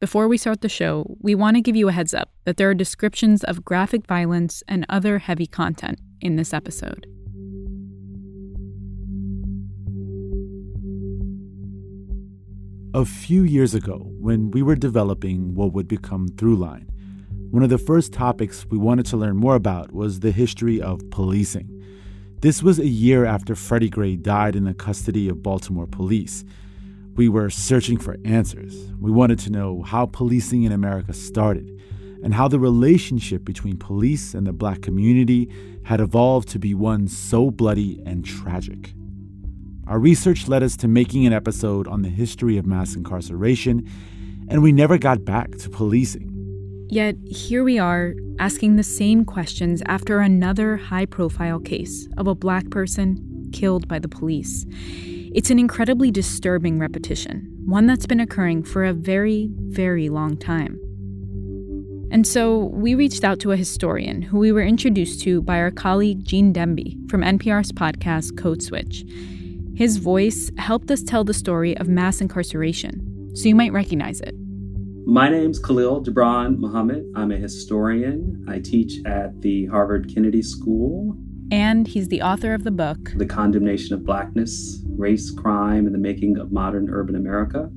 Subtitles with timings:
[0.00, 2.70] Before we start the show, we want to give you a heads up that there
[2.70, 7.04] are descriptions of graphic violence and other heavy content in this episode.
[12.94, 16.86] A few years ago, when we were developing what would become Throughline,
[17.50, 21.00] one of the first topics we wanted to learn more about was the history of
[21.10, 21.68] policing.
[22.40, 26.44] This was a year after Freddie Gray died in the custody of Baltimore police.
[27.18, 28.92] We were searching for answers.
[29.00, 31.68] We wanted to know how policing in America started
[32.22, 35.50] and how the relationship between police and the black community
[35.84, 38.94] had evolved to be one so bloody and tragic.
[39.88, 43.90] Our research led us to making an episode on the history of mass incarceration,
[44.48, 46.86] and we never got back to policing.
[46.88, 52.36] Yet here we are asking the same questions after another high profile case of a
[52.36, 54.64] black person killed by the police.
[55.30, 60.80] It's an incredibly disturbing repetition, one that's been occurring for a very, very long time.
[62.10, 65.70] And so we reached out to a historian who we were introduced to by our
[65.70, 69.04] colleague Gene Demby from NPR's podcast Code Switch.
[69.74, 74.34] His voice helped us tell the story of mass incarceration, so you might recognize it.
[75.04, 77.04] My name's Khalil Gibran Muhammad.
[77.14, 78.46] I'm a historian.
[78.48, 81.18] I teach at the Harvard Kennedy School
[81.50, 85.98] and he's the author of the book The Condemnation of Blackness Race, Crime, and the
[85.98, 87.70] Making of Modern Urban America.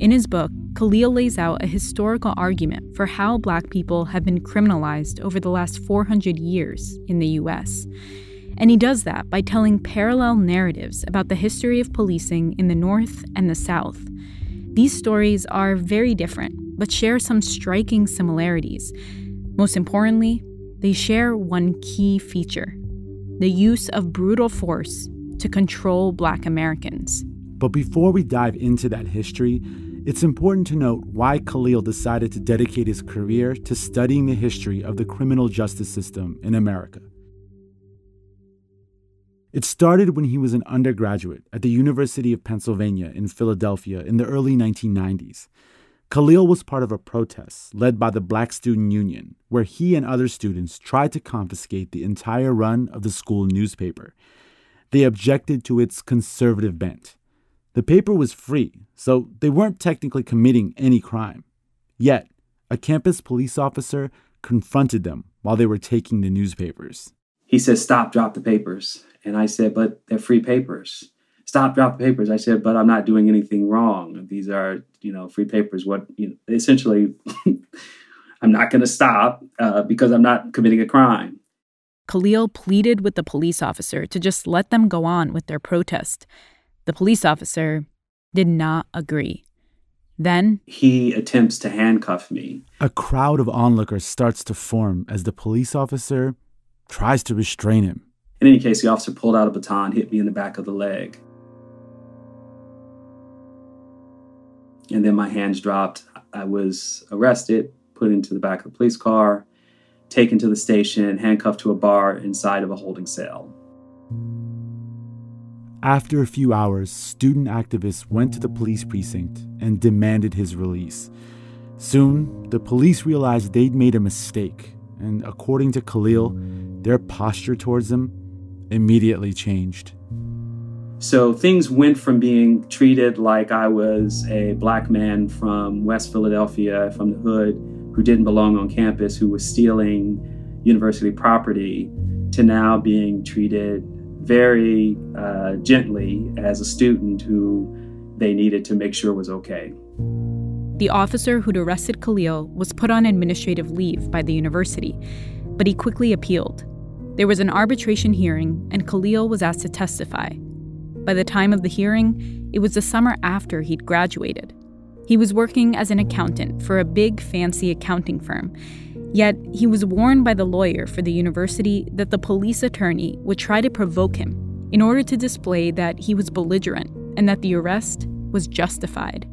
[0.00, 4.40] In his book, Khalil lays out a historical argument for how black people have been
[4.40, 7.86] criminalized over the last 400 years in the US.
[8.58, 12.74] And he does that by telling parallel narratives about the history of policing in the
[12.74, 13.98] North and the South.
[14.74, 18.92] These stories are very different, but share some striking similarities.
[19.56, 20.42] Most importantly,
[20.84, 22.74] they share one key feature
[23.38, 27.24] the use of brutal force to control black Americans.
[27.24, 29.62] But before we dive into that history,
[30.04, 34.84] it's important to note why Khalil decided to dedicate his career to studying the history
[34.84, 37.00] of the criminal justice system in America.
[39.54, 44.18] It started when he was an undergraduate at the University of Pennsylvania in Philadelphia in
[44.18, 45.48] the early 1990s.
[46.10, 50.06] Khalil was part of a protest led by the Black Student Union, where he and
[50.06, 54.14] other students tried to confiscate the entire run of the school newspaper.
[54.90, 57.16] They objected to its conservative bent.
[57.72, 61.42] The paper was free, so they weren't technically committing any crime.
[61.98, 62.28] Yet,
[62.70, 64.10] a campus police officer
[64.42, 67.12] confronted them while they were taking the newspapers.
[67.44, 69.04] He said, Stop, drop the papers.
[69.24, 71.10] And I said, But they're free papers
[71.44, 72.30] stop, drop the papers.
[72.30, 74.26] I said, but I'm not doing anything wrong.
[74.28, 75.86] These are, you know, free papers.
[75.86, 77.14] What, you know, essentially,
[78.42, 81.40] I'm not going to stop uh, because I'm not committing a crime.
[82.06, 86.26] Khalil pleaded with the police officer to just let them go on with their protest.
[86.84, 87.86] The police officer
[88.34, 89.44] did not agree.
[90.18, 92.62] Then he attempts to handcuff me.
[92.80, 96.34] A crowd of onlookers starts to form as the police officer
[96.88, 98.04] tries to restrain him.
[98.40, 100.66] In any case, the officer pulled out a baton, hit me in the back of
[100.66, 101.18] the leg.
[104.90, 106.04] And then my hands dropped.
[106.32, 109.46] I was arrested, put into the back of the police car,
[110.08, 113.52] taken to the station, handcuffed to a bar inside of a holding cell.
[115.82, 121.10] After a few hours, student activists went to the police precinct and demanded his release.
[121.76, 126.34] Soon, the police realized they'd made a mistake, and according to Khalil,
[126.80, 128.12] their posture towards him
[128.70, 129.92] immediately changed.
[131.04, 136.92] So things went from being treated like I was a black man from West Philadelphia,
[136.92, 137.56] from the hood,
[137.94, 140.18] who didn't belong on campus, who was stealing
[140.64, 141.90] university property,
[142.32, 143.84] to now being treated
[144.22, 147.70] very uh, gently as a student who
[148.16, 149.74] they needed to make sure was okay.
[150.78, 154.98] The officer who'd arrested Khalil was put on administrative leave by the university,
[155.48, 156.64] but he quickly appealed.
[157.18, 160.30] There was an arbitration hearing, and Khalil was asked to testify.
[161.04, 164.54] By the time of the hearing, it was the summer after he'd graduated.
[165.06, 168.54] He was working as an accountant for a big, fancy accounting firm.
[169.12, 173.38] Yet, he was warned by the lawyer for the university that the police attorney would
[173.38, 177.54] try to provoke him in order to display that he was belligerent and that the
[177.54, 179.28] arrest was justified.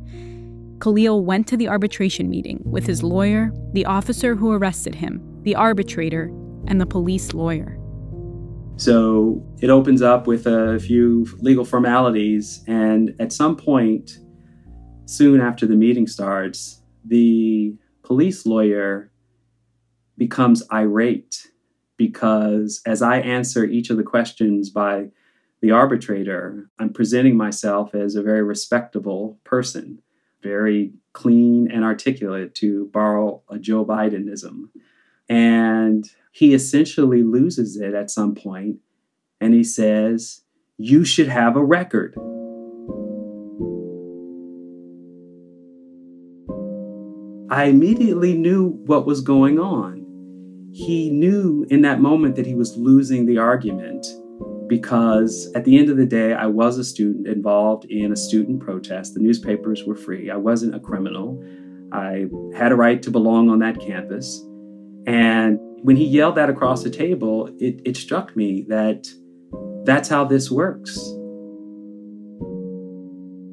[0.81, 5.55] Khalil went to the arbitration meeting with his lawyer, the officer who arrested him, the
[5.55, 6.25] arbitrator,
[6.67, 7.77] and the police lawyer.
[8.81, 12.63] So it opens up with a few legal formalities.
[12.65, 14.17] And at some point,
[15.05, 19.11] soon after the meeting starts, the police lawyer
[20.17, 21.51] becomes irate
[21.95, 25.09] because as I answer each of the questions by
[25.61, 30.01] the arbitrator, I'm presenting myself as a very respectable person,
[30.41, 34.69] very clean, and articulate, to borrow a Joe Bidenism.
[35.29, 38.77] And he essentially loses it at some point
[39.39, 40.41] and he says,
[40.77, 42.15] You should have a record.
[47.51, 49.99] I immediately knew what was going on.
[50.73, 54.07] He knew in that moment that he was losing the argument
[54.69, 58.61] because at the end of the day, I was a student involved in a student
[58.61, 59.15] protest.
[59.15, 60.29] The newspapers were free.
[60.29, 61.43] I wasn't a criminal.
[61.91, 64.45] I had a right to belong on that campus.
[65.05, 69.07] And when he yelled that across the table, it, it struck me that
[69.83, 70.97] that's how this works.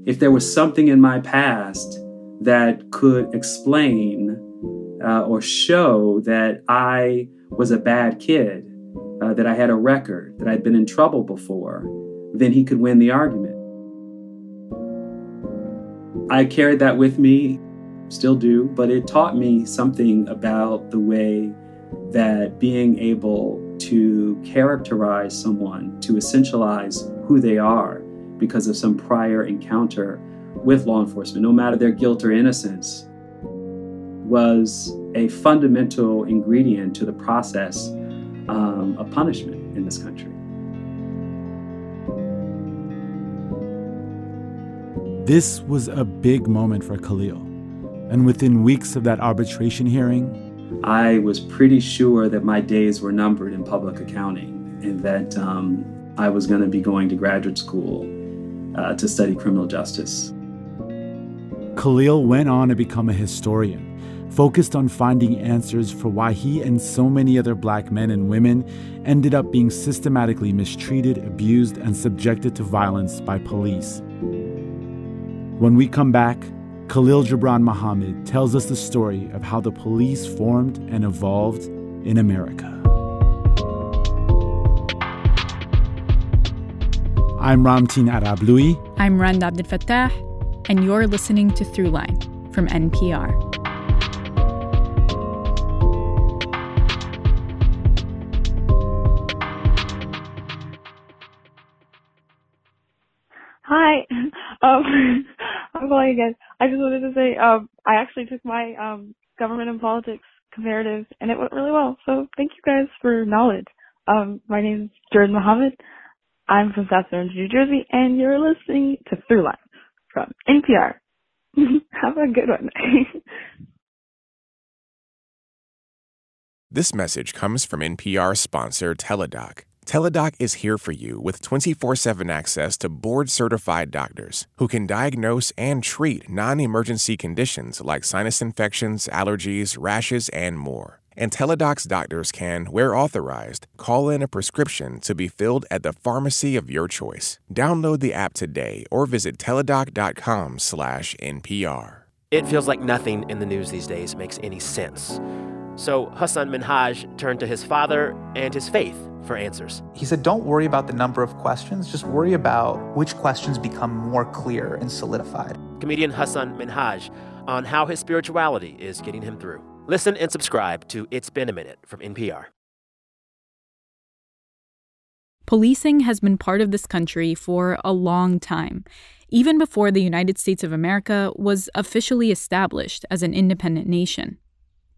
[0.06, 1.98] If there was something in my past
[2.40, 4.36] that could explain
[5.02, 8.66] uh, or show that I was a bad kid,
[9.22, 11.84] uh, that I had a record, that I'd been in trouble before,
[12.34, 13.54] then he could win the argument.
[16.30, 17.58] I carried that with me,
[18.08, 21.52] still do, but it taught me something about the way
[22.12, 28.00] that being able to characterize someone, to essentialize who they are
[28.38, 30.20] because of some prior encounter
[30.54, 33.06] with law enforcement, no matter their guilt or innocence,
[34.28, 37.88] was a fundamental ingredient to the process
[38.48, 40.32] um, of punishment in this country.
[45.24, 47.36] This was a big moment for Khalil.
[48.10, 50.47] And within weeks of that arbitration hearing,
[50.84, 55.84] I was pretty sure that my days were numbered in public accounting and that um,
[56.18, 58.02] I was going to be going to graduate school
[58.76, 60.32] uh, to study criminal justice.
[61.76, 66.80] Khalil went on to become a historian, focused on finding answers for why he and
[66.80, 68.68] so many other black men and women
[69.04, 74.02] ended up being systematically mistreated, abused, and subjected to violence by police.
[75.58, 76.42] When we come back,
[76.88, 81.64] Khalil Gibran Muhammad tells us the story of how the police formed and evolved
[82.06, 82.64] in America.
[87.38, 88.74] I'm Ramtin Arablouei.
[88.98, 90.10] I'm Rand Abdel Fattah,
[90.70, 93.36] and you're listening to Throughline from NPR.
[103.64, 104.06] Hi.
[104.60, 105.24] Um,
[105.80, 106.34] I'm again.
[106.60, 111.06] I just wanted to say, um, I actually took my um, government and politics comparative,
[111.20, 111.96] and it went really well.
[112.06, 113.66] So thank you guys for knowledge.
[114.06, 115.74] Um, my name is Jordan Muhammad.
[116.48, 119.54] I'm from South Orange, New Jersey, and you're listening to Throughline
[120.12, 120.94] from NPR.
[121.92, 122.70] Have a good one.
[126.70, 129.64] this message comes from NPR sponsor Teladoc.
[129.88, 134.86] Teladoc is here for you with 24 7 access to board certified doctors who can
[134.86, 141.00] diagnose and treat non emergency conditions like sinus infections, allergies, rashes, and more.
[141.16, 145.94] And Teladoc's doctors can, where authorized, call in a prescription to be filled at the
[145.94, 147.38] pharmacy of your choice.
[147.50, 152.07] Download the app today or visit teladoc.com slash NPR.
[152.30, 155.18] It feels like nothing in the news these days makes any sense.
[155.76, 159.82] So Hassan Minhaj turned to his father and his faith for answers.
[159.94, 163.96] He said, Don't worry about the number of questions, just worry about which questions become
[163.96, 165.56] more clear and solidified.
[165.80, 167.10] Comedian Hassan Minhaj
[167.46, 169.62] on how his spirituality is getting him through.
[169.86, 172.46] Listen and subscribe to It's Been a Minute from NPR.
[175.46, 178.84] Policing has been part of this country for a long time,
[179.28, 184.38] even before the United States of America was officially established as an independent nation.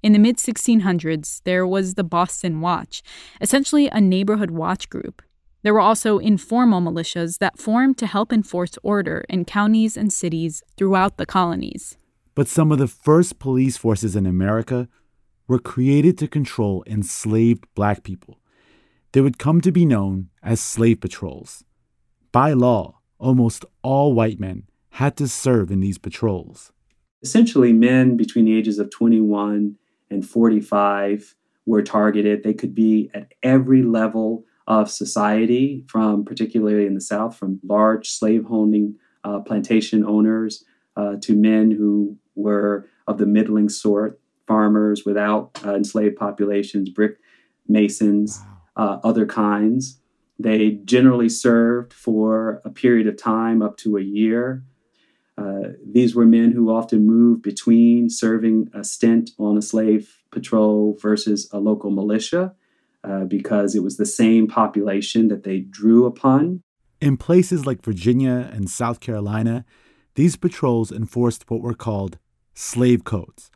[0.02, 3.02] In the mid 1600s, there was the Boston Watch,
[3.40, 5.22] essentially a neighborhood watch group.
[5.62, 10.62] There were also informal militias that formed to help enforce order in counties and cities
[10.78, 11.98] throughout the colonies.
[12.34, 14.88] But some of the first police forces in America
[15.46, 18.38] were created to control enslaved black people.
[19.12, 21.64] They would come to be known as slave patrols.
[22.32, 26.72] By law, almost all white men had to serve in these patrols.
[27.22, 29.76] Essentially, men between the ages of 21
[30.10, 31.36] and 45
[31.66, 32.42] were targeted.
[32.42, 38.08] They could be at every level of society, from particularly in the South, from large
[38.08, 40.64] slaveholding uh, plantation owners
[40.96, 47.18] uh, to men who were of the middling sort, farmers without uh, enslaved populations, brick
[47.68, 48.40] masons,
[48.76, 49.99] uh, other kinds.
[50.42, 54.64] They generally served for a period of time up to a year.
[55.36, 60.96] Uh, these were men who often moved between serving a stint on a slave patrol
[61.00, 62.54] versus a local militia
[63.04, 66.62] uh, because it was the same population that they drew upon.
[67.02, 69.66] In places like Virginia and South Carolina,
[70.14, 72.18] these patrols enforced what were called
[72.54, 73.50] slave codes,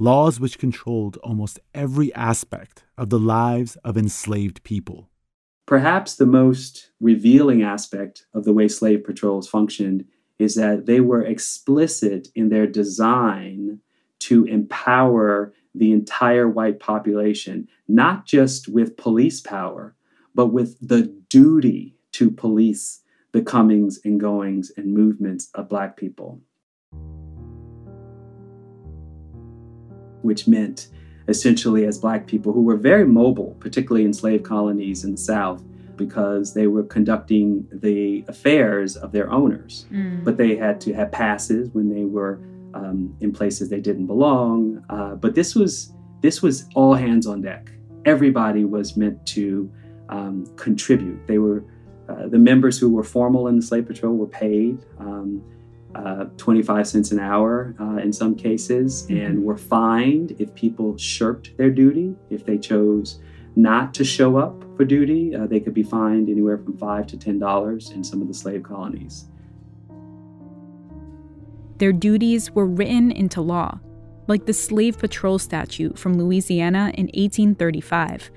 [0.00, 5.10] laws which controlled almost every aspect of the lives of enslaved people.
[5.66, 10.04] Perhaps the most revealing aspect of the way slave patrols functioned
[10.38, 13.80] is that they were explicit in their design
[14.18, 19.94] to empower the entire white population, not just with police power,
[20.34, 23.00] but with the duty to police
[23.32, 26.40] the comings and goings and movements of Black people.
[30.20, 30.88] Which meant,
[31.28, 35.62] essentially, as Black people who were very mobile, particularly in slave colonies in the South,
[35.96, 39.86] because they were conducting the affairs of their owners.
[39.92, 40.24] Mm.
[40.24, 42.40] But they had to have passes when they were
[42.74, 44.84] um, in places they didn't belong.
[44.88, 47.70] Uh, but this was this was all hands on deck.
[48.04, 49.70] Everybody was meant to
[50.08, 51.26] um, contribute.
[51.26, 51.64] They were
[52.08, 54.84] uh, the members who were formal in the slave patrol were paid.
[54.98, 55.42] Um,
[55.94, 59.16] uh, 25 cents an hour uh, in some cases, mm-hmm.
[59.16, 63.20] and were fined if people shirked their duty, if they chose
[63.56, 67.16] not to show up for duty, uh, they could be fined anywhere from five to
[67.16, 69.26] ten dollars in some of the slave colonies.
[71.78, 73.80] Their duties were written into law,
[74.28, 78.30] like the Slave Patrol Statute from Louisiana in 1835.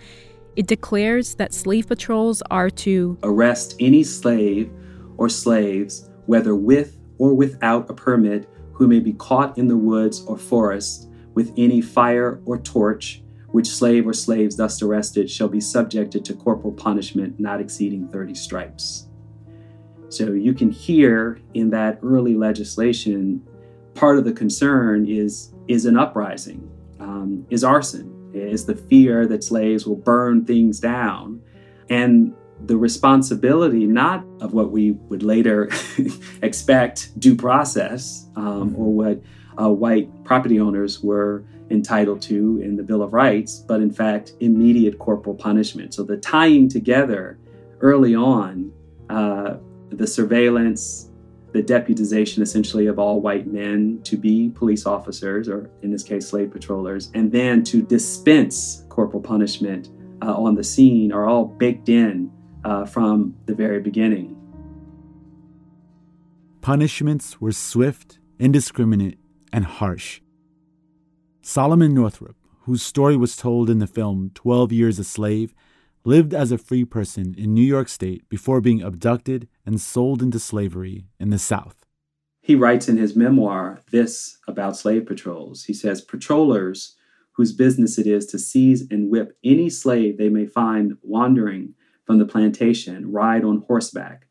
[0.56, 4.72] It declares that slave patrols are to arrest any slave
[5.18, 10.24] or slaves, whether with or without a permit, who may be caught in the woods
[10.26, 15.62] or forest with any fire or torch which slave or slaves thus arrested shall be
[15.62, 19.08] subjected to corporal punishment not exceeding 30 stripes.
[20.10, 23.42] So you can hear in that early legislation,
[23.94, 26.70] part of the concern is, is an uprising,
[27.00, 31.42] um, is arson, is the fear that slaves will burn things down.
[31.90, 32.34] And
[32.68, 35.70] the responsibility not of what we would later
[36.42, 39.22] expect due process um, or what
[39.60, 44.34] uh, white property owners were entitled to in the Bill of Rights, but in fact,
[44.42, 45.94] immediate corporal punishment.
[45.94, 47.40] So the tying together
[47.82, 48.72] early on
[49.10, 49.56] uh,
[49.90, 51.10] the surveillance,
[51.54, 56.28] the deputization essentially of all white men to be police officers, or in this case,
[56.28, 59.90] slave patrollers, and then to dispense corporal punishment
[60.22, 62.32] uh, on the scene are all baked in
[62.68, 64.36] uh, from the very beginning.
[66.60, 69.18] Punishments were swift, indiscriminate,
[69.54, 70.20] and harsh.
[71.42, 75.56] Solomon Northup, whose story was told in the film 12 Years a Slave,
[76.04, 80.38] lived as a free person in New York State before being abducted and sold into
[80.38, 81.86] slavery in the South.
[82.42, 85.64] He writes in his memoir this about slave patrols.
[85.64, 86.98] He says, Patrollers,
[87.32, 91.76] whose business it is to seize and whip any slave they may find wandering
[92.08, 94.28] from the plantation, ride on horseback,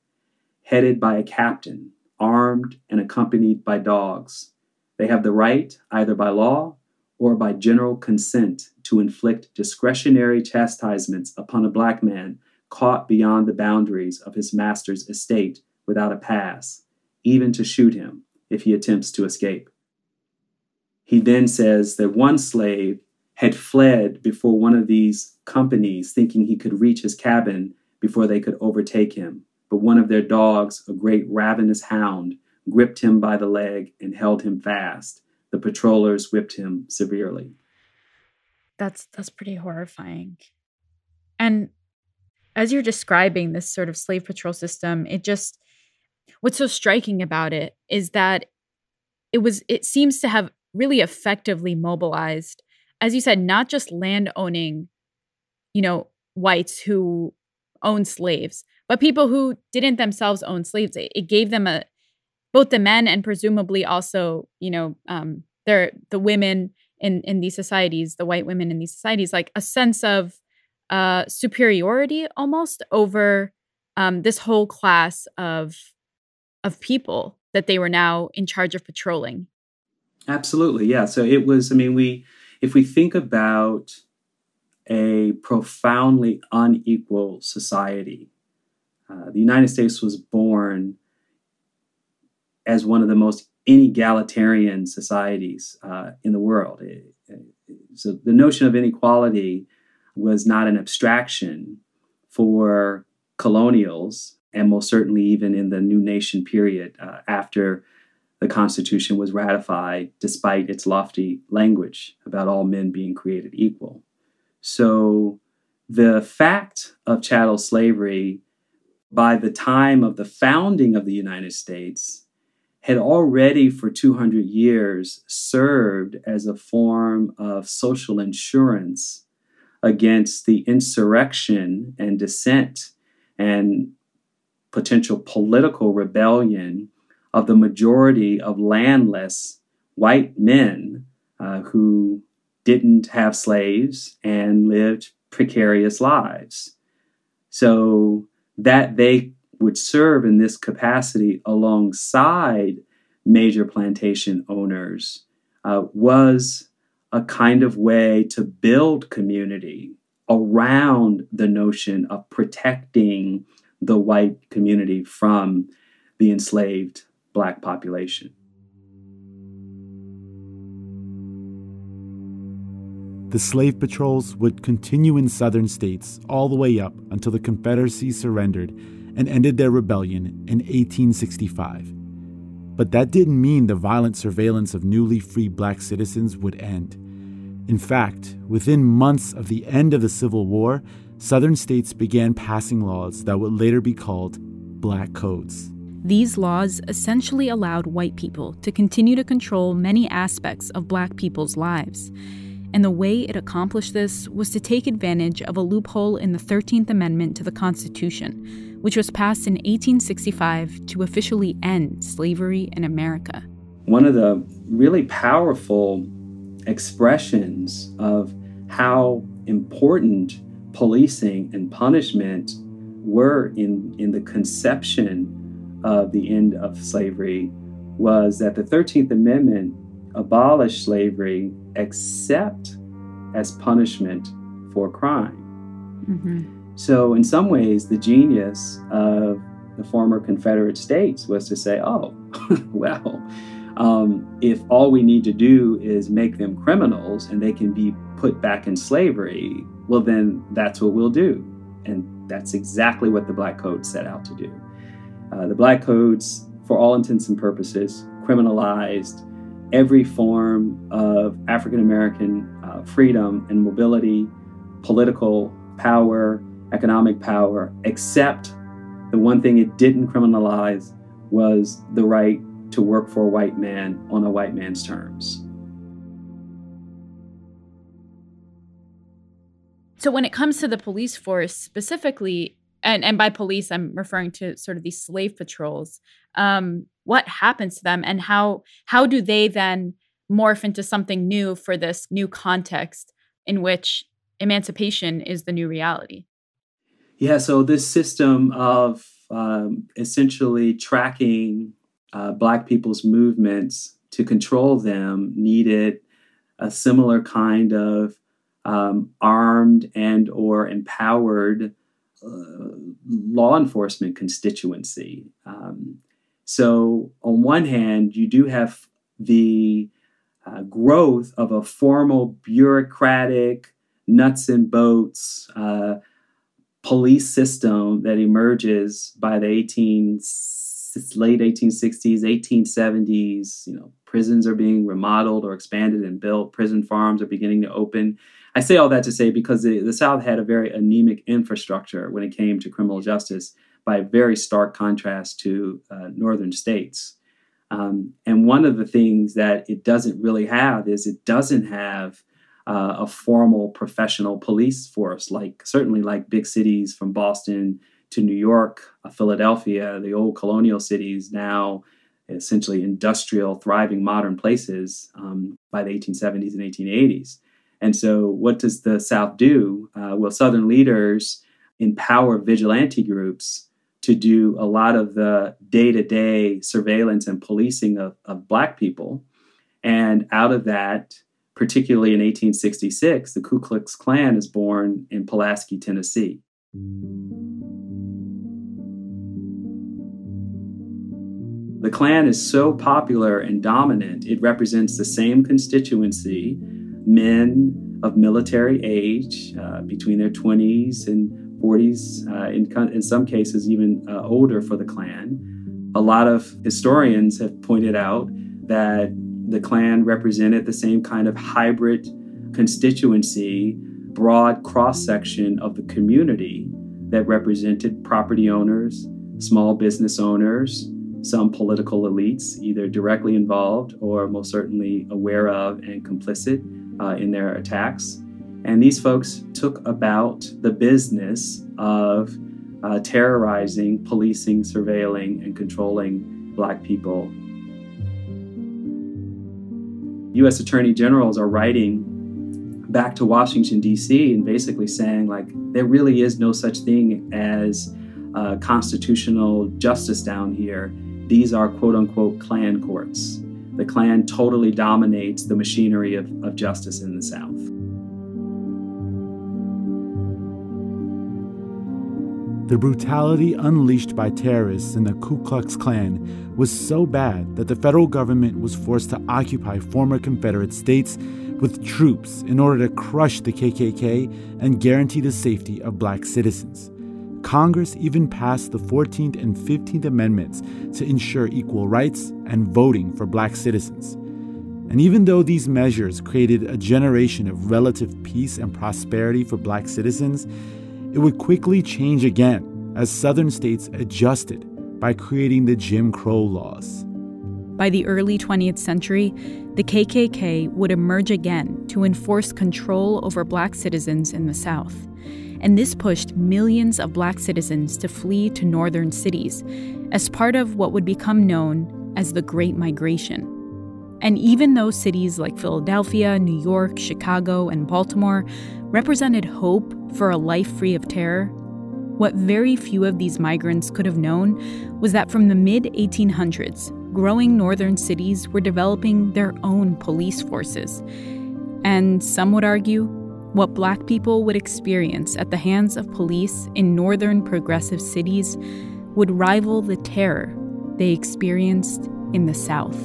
[0.62, 4.52] headed by a captain, armed and accompanied by dogs.
[4.96, 6.76] They have the right, either by law
[7.18, 12.38] or by general consent to inflict discretionary chastisements upon a black man
[12.70, 16.82] caught beyond the boundaries of his master's estate without a pass,
[17.24, 19.68] even to shoot him if he attempts to escape.
[21.04, 23.00] He then says that one slave
[23.36, 28.40] had fled before one of these companies, thinking he could reach his cabin before they
[28.40, 29.42] could overtake him.
[29.70, 32.36] But one of their dogs, a great ravenous hound,
[32.68, 37.52] gripped him by the leg and held him fast the patrollers whipped him severely.
[38.78, 40.36] That's that's pretty horrifying.
[41.38, 41.70] And
[42.54, 45.58] as you're describing this sort of slave patrol system, it just
[46.40, 48.46] what's so striking about it is that
[49.32, 52.62] it was it seems to have really effectively mobilized
[53.00, 54.88] as you said not just land owning
[55.74, 57.32] you know whites who
[57.82, 61.84] own slaves but people who didn't themselves own slaves it, it gave them a
[62.56, 67.54] both the men and presumably also, you know, um, they're the women in in these
[67.54, 70.40] societies, the white women in these societies, like a sense of
[70.88, 73.52] uh, superiority almost over
[73.98, 75.76] um, this whole class of
[76.64, 79.48] of people that they were now in charge of patrolling.
[80.26, 81.04] Absolutely, yeah.
[81.04, 81.70] So it was.
[81.70, 82.24] I mean, we
[82.60, 83.96] if we think about
[84.88, 88.30] a profoundly unequal society,
[89.08, 90.96] uh, the United States was born
[92.66, 96.82] as one of the most inegalitarian societies uh, in the world.
[97.94, 99.66] so the notion of inequality
[100.14, 101.78] was not an abstraction
[102.28, 103.04] for
[103.38, 107.84] colonials, and most certainly even in the new nation period uh, after
[108.40, 114.02] the Constitution was ratified, despite its lofty language about all men being created equal.
[114.60, 115.40] So
[115.88, 118.40] the fact of chattel slavery
[119.10, 122.26] by the time of the founding of the United States
[122.80, 129.24] had already for 200 years served as a form of social insurance
[129.82, 132.90] against the insurrection and dissent
[133.38, 133.92] and
[134.70, 136.88] potential political rebellion
[137.32, 139.60] of the majority of landless
[139.94, 141.06] white men
[141.40, 142.22] uh, who
[142.64, 146.76] didn't have slaves and lived precarious lives.
[147.50, 148.26] So
[148.58, 152.76] that they would serve in this capacity alongside
[153.24, 155.24] major plantation owners
[155.64, 156.68] uh, was
[157.12, 159.92] a kind of way to build community
[160.28, 163.44] around the notion of protecting
[163.80, 165.68] the white community from
[166.18, 167.04] the enslaved
[167.36, 168.32] black population.
[173.28, 178.10] The slave patrols would continue in southern states all the way up until the Confederacy
[178.10, 181.92] surrendered and ended their rebellion in 1865.
[182.74, 186.94] But that didn't mean the violent surveillance of newly free black citizens would end.
[187.68, 190.82] In fact, within months of the end of the Civil War,
[191.18, 194.38] southern states began passing laws that would later be called
[194.80, 195.70] Black Codes.
[196.06, 201.56] These laws essentially allowed white people to continue to control many aspects of black people's
[201.56, 202.12] lives.
[202.72, 206.38] And the way it accomplished this was to take advantage of a loophole in the
[206.38, 212.84] 13th Amendment to the Constitution, which was passed in 1865 to officially end slavery in
[212.84, 213.42] America.
[213.86, 216.06] One of the really powerful
[216.68, 218.32] expressions of
[218.68, 220.40] how important
[220.72, 222.52] policing and punishment
[223.04, 225.42] were in, in the conception
[225.86, 227.48] of the end of slavery
[227.96, 229.74] was that the 13th Amendment
[230.14, 232.76] abolished slavery except
[233.34, 234.28] as punishment
[234.72, 235.36] for crime.
[236.08, 236.74] Mm-hmm.
[236.74, 239.40] So, in some ways, the genius of
[239.78, 242.14] the former Confederate states was to say, oh,
[242.72, 243.22] well,
[243.76, 247.94] um, if all we need to do is make them criminals and they can be
[248.16, 251.44] put back in slavery, well, then that's what we'll do.
[251.84, 254.52] And that's exactly what the Black Codes set out to do.
[255.32, 259.22] Uh, the Black Codes, for all intents and purposes, criminalized
[259.72, 264.26] every form of African American uh, freedom and mobility,
[264.82, 268.54] political power, economic power, except
[269.10, 270.92] the one thing it didn't criminalize
[271.30, 272.40] was the right
[272.72, 275.42] to work for a white man on a white man's terms.
[279.98, 282.56] So, when it comes to the police force specifically,
[282.86, 286.00] and, and by police, I'm referring to sort of these slave patrols.
[286.36, 289.94] Um, what happens to them and how how do they then
[290.30, 293.14] morph into something new for this new context
[293.46, 294.04] in which
[294.40, 296.24] emancipation is the new reality
[297.16, 301.72] yeah so this system of um, essentially tracking
[302.12, 306.00] uh, black people's movements to control them needed
[306.58, 308.16] a similar kind of
[308.64, 311.74] um, armed and or empowered
[313.08, 315.26] law enforcement constituency.
[315.44, 315.98] Um,
[316.44, 318.86] so, on one hand, you do have
[319.18, 319.88] the
[320.46, 323.74] uh, growth of a formal bureaucratic
[324.06, 325.96] nuts and bolts uh,
[326.82, 329.48] police system that emerges by the
[330.96, 336.82] 18 late 1860s 1870s you know prisons are being remodeled or expanded and built prison
[336.82, 338.18] farms are beginning to open
[338.54, 342.10] i say all that to say because the, the south had a very anemic infrastructure
[342.10, 343.54] when it came to criminal justice
[343.86, 347.16] by very stark contrast to uh, northern states.
[347.70, 352.22] Um, and one of the things that it doesn't really have is it doesn't have
[352.66, 357.80] uh, a formal professional police force, like certainly like big cities from Boston
[358.16, 361.84] to New York, uh, Philadelphia, the old colonial cities, now
[362.30, 367.38] essentially industrial, thriving modern places um, by the 1870s and 1880s.
[367.82, 369.90] And so, what does the South do?
[369.94, 371.42] Uh, well, Southern leaders
[371.78, 373.68] empower vigilante groups
[374.00, 378.78] to do a lot of the day to day surveillance and policing of, of Black
[378.78, 379.22] people.
[379.84, 381.20] And out of that,
[381.54, 386.40] particularly in 1866, the Ku Klux Klan is born in Pulaski, Tennessee.
[391.80, 396.58] The Klan is so popular and dominant, it represents the same constituency,
[397.06, 401.30] men of military age, uh, between their 20s and
[401.62, 405.92] 40s, uh, in, in some cases even uh, older for the Klan.
[405.94, 408.28] A lot of historians have pointed out
[408.66, 409.14] that
[409.48, 412.06] the Klan represented the same kind of hybrid
[412.52, 413.78] constituency,
[414.16, 416.66] broad cross section of the community
[417.10, 419.06] that represented property owners,
[419.38, 426.02] small business owners, some political elites, either directly involved or most certainly aware of and
[426.02, 426.64] complicit
[426.98, 428.22] uh, in their attacks.
[428.64, 432.34] And these folks took about the business of
[432.82, 437.30] uh, terrorizing, policing, surveilling, and controlling Black people.
[440.36, 440.58] U.S.
[440.58, 442.15] attorney generals are writing
[442.88, 447.94] back to Washington, D.C., and basically saying, like, there really is no such thing as
[448.34, 450.92] uh, constitutional justice down here.
[451.26, 453.40] These are quote unquote Klan courts.
[453.76, 457.76] The Klan totally dominates the machinery of, of justice in the South.
[462.68, 467.76] The brutality unleashed by terrorists in the Ku Klux Klan was so bad that the
[467.76, 471.16] federal government was forced to occupy former Confederate states
[471.60, 476.90] with troops in order to crush the KKK and guarantee the safety of black citizens.
[477.42, 480.62] Congress even passed the 14th and 15th Amendments
[480.98, 484.14] to ensure equal rights and voting for black citizens.
[484.90, 489.88] And even though these measures created a generation of relative peace and prosperity for black
[489.88, 490.46] citizens,
[491.14, 497.04] it would quickly change again as southern states adjusted by creating the Jim Crow laws.
[497.76, 499.34] By the early 20th century,
[499.74, 504.94] the KKK would emerge again to enforce control over black citizens in the South.
[505.60, 509.62] And this pushed millions of black citizens to flee to northern cities
[510.10, 513.52] as part of what would become known as the Great Migration.
[514.22, 518.46] And even though cities like Philadelphia, New York, Chicago, and Baltimore
[518.84, 521.46] represented hope for a life free of terror,
[522.16, 526.90] what very few of these migrants could have known was that from the mid 1800s,
[527.16, 531.02] growing northern cities were developing their own police forces.
[531.82, 533.04] And some would argue,
[533.54, 538.58] what black people would experience at the hands of police in northern progressive cities
[539.14, 540.54] would rival the terror
[540.98, 543.00] they experienced in the South.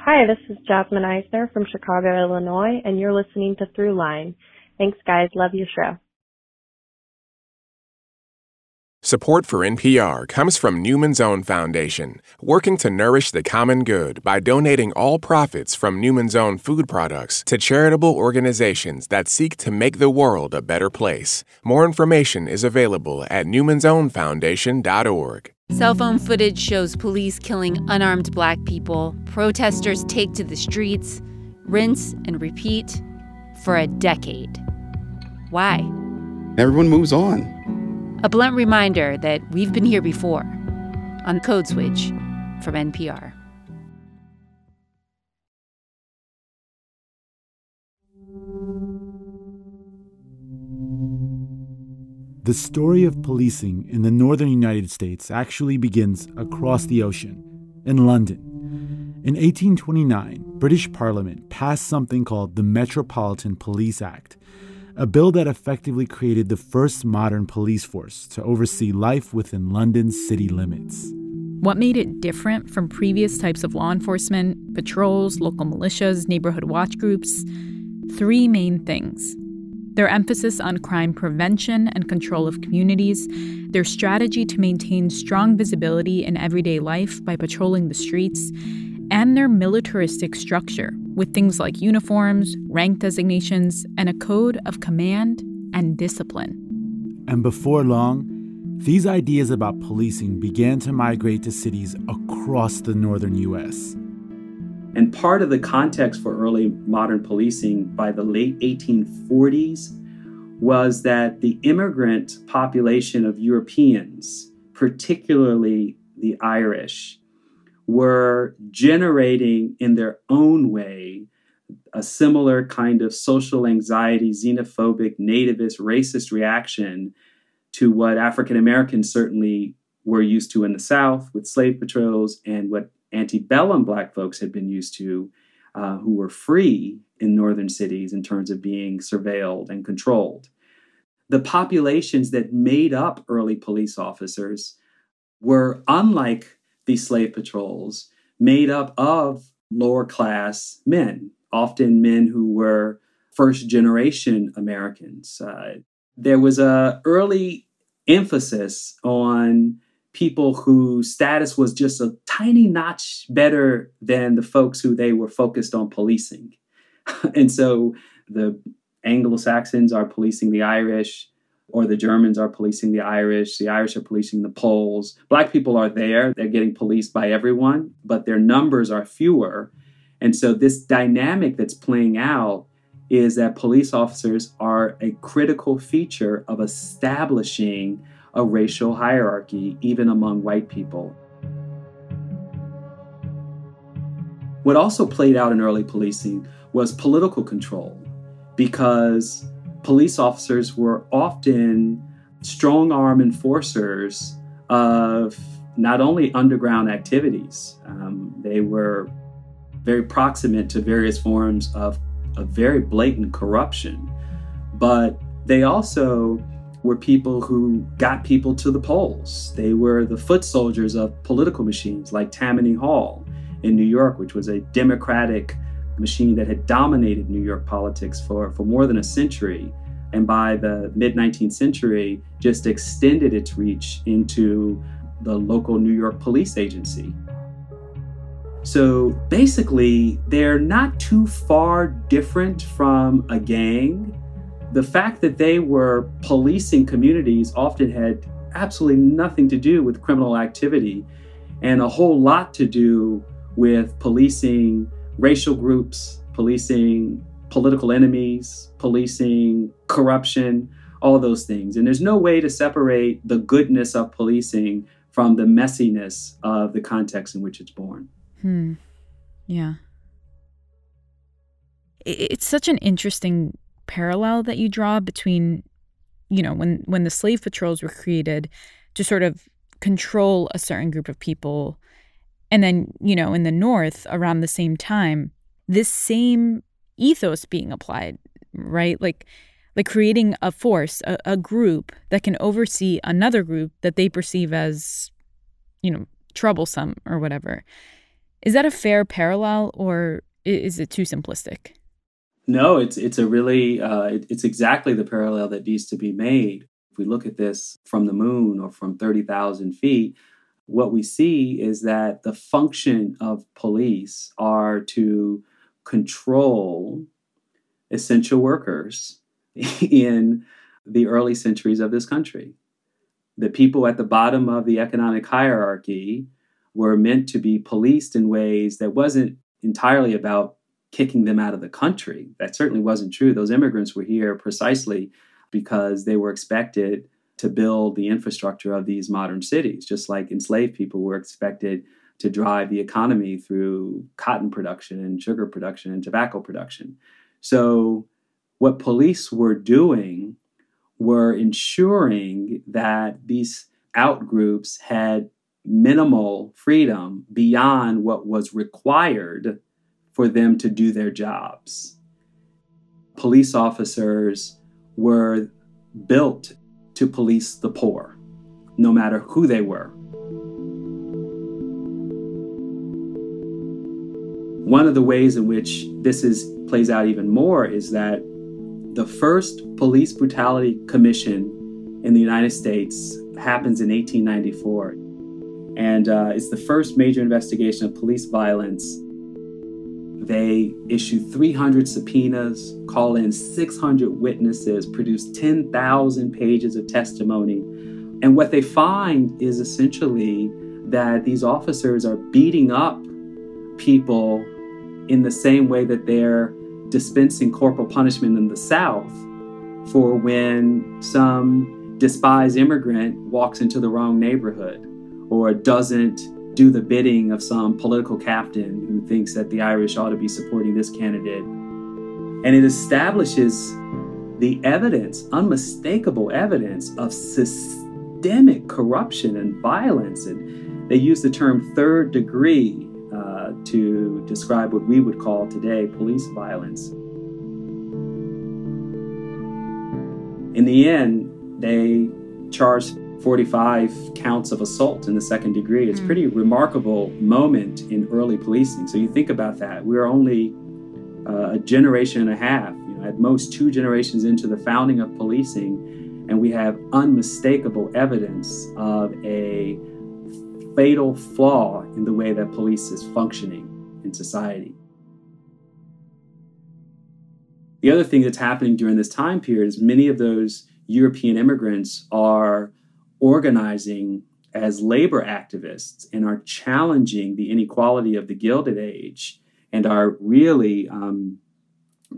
[0.00, 4.34] Hi, this is Jasmine Eisner from Chicago, Illinois, and you're listening to Throughline.
[4.78, 5.28] Thanks, guys.
[5.34, 5.98] Love your show.
[9.12, 14.40] Support for NPR comes from Newman's Own Foundation, working to nourish the common good by
[14.40, 19.98] donating all profits from Newman's Own food products to charitable organizations that seek to make
[19.98, 21.44] the world a better place.
[21.62, 25.52] More information is available at newmansownfoundation.org.
[25.72, 29.14] Cell phone footage shows police killing unarmed black people.
[29.26, 31.20] Protesters take to the streets,
[31.66, 33.02] rinse and repeat
[33.62, 34.58] for a decade.
[35.50, 35.80] Why?
[36.56, 37.81] Everyone moves on.
[38.24, 40.44] A blunt reminder that we've been here before
[41.26, 42.12] on Code Switch
[42.62, 43.32] from NPR.
[52.44, 57.42] The story of policing in the northern United States actually begins across the ocean,
[57.84, 58.38] in London.
[59.24, 64.36] In 1829, British Parliament passed something called the Metropolitan Police Act,
[64.96, 70.16] a bill that effectively created the first modern police force to oversee life within London's
[70.28, 71.10] city limits.
[71.60, 76.98] What made it different from previous types of law enforcement, patrols, local militias, neighborhood watch
[76.98, 77.44] groups?
[78.16, 79.36] Three main things
[79.94, 83.28] their emphasis on crime prevention and control of communities,
[83.70, 88.50] their strategy to maintain strong visibility in everyday life by patrolling the streets,
[89.12, 95.42] and their militaristic structure with things like uniforms, rank designations, and a code of command
[95.74, 96.58] and discipline.
[97.28, 98.26] And before long,
[98.78, 103.92] these ideas about policing began to migrate to cities across the northern U.S.
[104.96, 109.90] And part of the context for early modern policing by the late 1840s
[110.58, 117.18] was that the immigrant population of Europeans, particularly the Irish,
[117.92, 121.26] were generating in their own way
[121.92, 127.14] a similar kind of social anxiety, xenophobic, nativist, racist reaction
[127.72, 129.74] to what African Americans certainly
[130.04, 134.52] were used to in the South with slave patrols and what antebellum black folks had
[134.52, 135.30] been used to,
[135.74, 140.48] uh, who were free in northern cities in terms of being surveilled and controlled.
[141.28, 144.76] The populations that made up early police officers
[145.40, 153.00] were, unlike these slave patrols, made up of lower class men, often men who were
[153.32, 155.40] first generation Americans.
[155.40, 155.76] Uh,
[156.16, 157.66] there was a early
[158.06, 159.78] emphasis on
[160.12, 165.28] people whose status was just a tiny notch better than the folks who they were
[165.28, 166.52] focused on policing.
[167.34, 167.94] and so
[168.28, 168.60] the
[169.04, 171.28] Anglo Saxons are policing the Irish,
[171.68, 175.16] or the Germans are policing the Irish, the Irish are policing the Poles.
[175.28, 179.72] Black people are there, they're getting policed by everyone, but their numbers are fewer.
[180.20, 182.66] And so, this dynamic that's playing out
[183.10, 188.02] is that police officers are a critical feature of establishing
[188.34, 191.14] a racial hierarchy, even among white people.
[194.62, 198.00] What also played out in early policing was political control
[198.56, 199.44] because
[199.82, 202.02] police officers were often
[202.42, 204.36] strong arm enforcers
[204.68, 205.38] of
[205.76, 209.08] not only underground activities, um, they were
[209.82, 211.98] very proximate to various forms of,
[212.36, 214.10] of very blatant corruption,
[214.74, 216.42] but they also
[216.82, 219.52] were people who got people to the polls.
[219.54, 223.24] They were the foot soldiers of political machines like Tammany Hall
[223.62, 225.56] in New York, which was a Democratic
[226.02, 229.72] machine that had dominated New York politics for, for more than a century.
[230.12, 234.82] And by the mid 19th century, just extended its reach into
[235.22, 237.14] the local New York police agency.
[238.64, 244.18] So basically, they're not too far different from a gang.
[244.72, 250.36] The fact that they were policing communities often had absolutely nothing to do with criminal
[250.36, 251.04] activity
[251.62, 253.24] and a whole lot to do
[253.56, 260.68] with policing racial groups, policing political enemies, policing corruption,
[261.02, 261.76] all those things.
[261.76, 266.80] And there's no way to separate the goodness of policing from the messiness of the
[266.80, 268.08] context in which it's born.
[268.40, 268.74] Hmm.
[269.46, 269.74] Yeah.
[272.04, 275.62] It's such an interesting parallel that you draw between,
[276.30, 278.48] you know, when when the slave patrols were created
[278.94, 279.48] to sort of
[279.80, 281.78] control a certain group of people
[282.52, 285.30] and then, you know, in the North around the same time,
[285.66, 286.62] this same
[286.98, 288.18] ethos being applied,
[288.52, 289.00] right?
[289.00, 289.24] Like,
[289.74, 294.52] like creating a force, a, a group that can oversee another group that they perceive
[294.52, 295.10] as,
[295.82, 297.64] you know, troublesome or whatever.
[298.42, 301.72] Is that a fair parallel or is it too simplistic?
[302.46, 306.12] No, it's it's a really uh, it, it's exactly the parallel that needs to be
[306.12, 306.64] made.
[306.90, 310.18] If we look at this from the moon or from thirty thousand feet,
[310.72, 315.44] what we see is that the function of police are to
[315.84, 317.04] control
[317.90, 319.20] essential workers
[319.54, 320.44] in
[320.86, 322.54] the early centuries of this country.
[323.36, 326.26] The people at the bottom of the economic hierarchy
[326.74, 330.56] were meant to be policed in ways that wasn't entirely about
[330.90, 332.30] kicking them out of the country.
[332.38, 333.34] That certainly wasn't true.
[333.34, 335.10] Those immigrants were here precisely
[335.50, 340.74] because they were expected to build the infrastructure of these modern cities, just like enslaved
[340.74, 341.84] people were expected
[342.18, 346.96] to drive the economy through cotton production and sugar production and tobacco production.
[347.40, 348.06] So,
[348.58, 350.36] what police were doing
[350.98, 353.66] were ensuring that these
[353.96, 355.30] outgroups had
[355.64, 359.60] minimal freedom beyond what was required
[360.12, 361.98] for them to do their jobs.
[363.16, 364.58] Police officers
[364.96, 365.50] were
[366.06, 366.52] built
[366.94, 368.16] to police the poor,
[368.76, 369.92] no matter who they were.
[374.64, 378.22] One of the ways in which this is plays out even more is that
[378.94, 384.90] the first police brutality commission in the United States happens in 1894.
[385.76, 388.84] And uh, it's the first major investigation of police violence
[390.26, 397.58] they issue 300 subpoenas, call in 600 witnesses, produce 10,000 pages of testimony.
[398.22, 400.50] And what they find is essentially
[400.86, 403.02] that these officers are beating up
[403.78, 404.44] people
[405.08, 406.54] in the same way that they're
[406.88, 409.10] dispensing corporal punishment in the South
[409.90, 414.86] for when some despised immigrant walks into the wrong neighborhood
[415.30, 416.20] or doesn't
[416.54, 420.28] do the bidding of some political captain who thinks that the Irish ought to be
[420.28, 421.42] supporting this candidate.
[421.42, 423.72] And it establishes
[424.38, 430.26] the evidence, unmistakable evidence of systemic corruption and violence.
[430.26, 435.86] And they use the term third degree uh, to describe what we would call today
[435.86, 436.88] police violence.
[440.54, 442.10] In the end, they
[442.50, 445.88] charged 45 counts of assault in the second degree.
[445.88, 446.06] It's mm.
[446.06, 448.88] pretty remarkable moment in early policing.
[448.88, 449.84] So you think about that.
[449.84, 450.52] We're only
[451.26, 455.00] uh, a generation and a half, you know, at most two generations into the founding
[455.00, 459.78] of policing, and we have unmistakable evidence of a
[460.74, 464.74] fatal flaw in the way that police is functioning in society.
[467.82, 472.06] The other thing that's happening during this time period is many of those European immigrants
[472.12, 472.72] are
[473.22, 479.40] organizing as labor activists and are challenging the inequality of the Gilded Age
[479.72, 481.38] and are really um,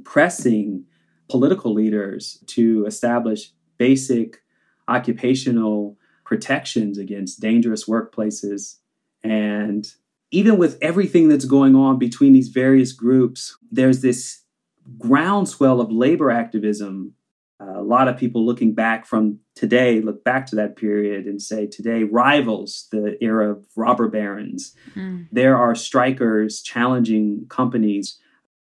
[0.02, 0.86] pressing
[1.28, 4.42] political leaders to establish basic
[4.88, 8.78] occupational protections against dangerous workplaces.
[9.22, 9.86] And
[10.30, 14.40] even with everything that's going on between these various groups, there's this
[14.98, 17.12] groundswell of labor activism.
[17.60, 21.66] A lot of people looking back from today look back to that period and say
[21.66, 24.74] today rivals the era of robber barons.
[24.94, 25.28] Mm.
[25.30, 28.18] There are strikers challenging companies.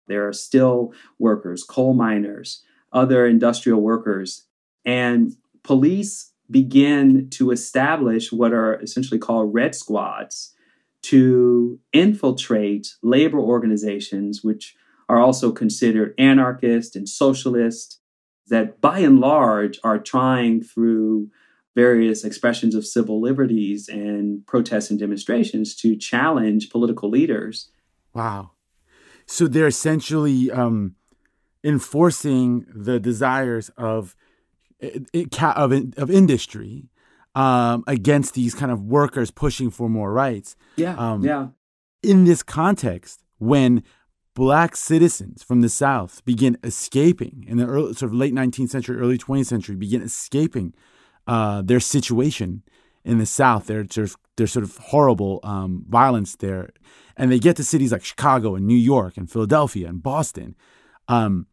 [0.08, 4.46] There are still workers, coal miners, other industrial workers.
[4.86, 10.54] And police begin to establish what are essentially called red squads
[11.02, 14.76] to infiltrate labor organizations, which
[15.10, 18.00] are also considered anarchist and socialist,
[18.48, 21.30] that by and large are trying through
[21.76, 27.70] various expressions of civil liberties and protests and demonstrations to challenge political leaders.
[28.14, 28.52] Wow.
[29.26, 30.96] So they're essentially um,
[31.64, 34.16] enforcing the desires of
[34.82, 36.90] of of industry
[37.34, 40.56] um, against these kind of workers pushing for more rights.
[40.76, 41.48] Yeah, um, yeah.
[42.04, 43.84] In this context, when
[44.36, 48.98] black citizens from the South begin escaping in the early, sort of late 19th century,
[48.98, 50.74] early 20th century, begin escaping
[51.26, 52.62] uh, their situation
[53.04, 53.68] in the South.
[53.68, 56.70] There's there's, sort of horrible um, violence there,
[57.16, 60.56] and they get to cities like Chicago and New York and Philadelphia and Boston.
[61.08, 61.48] Um,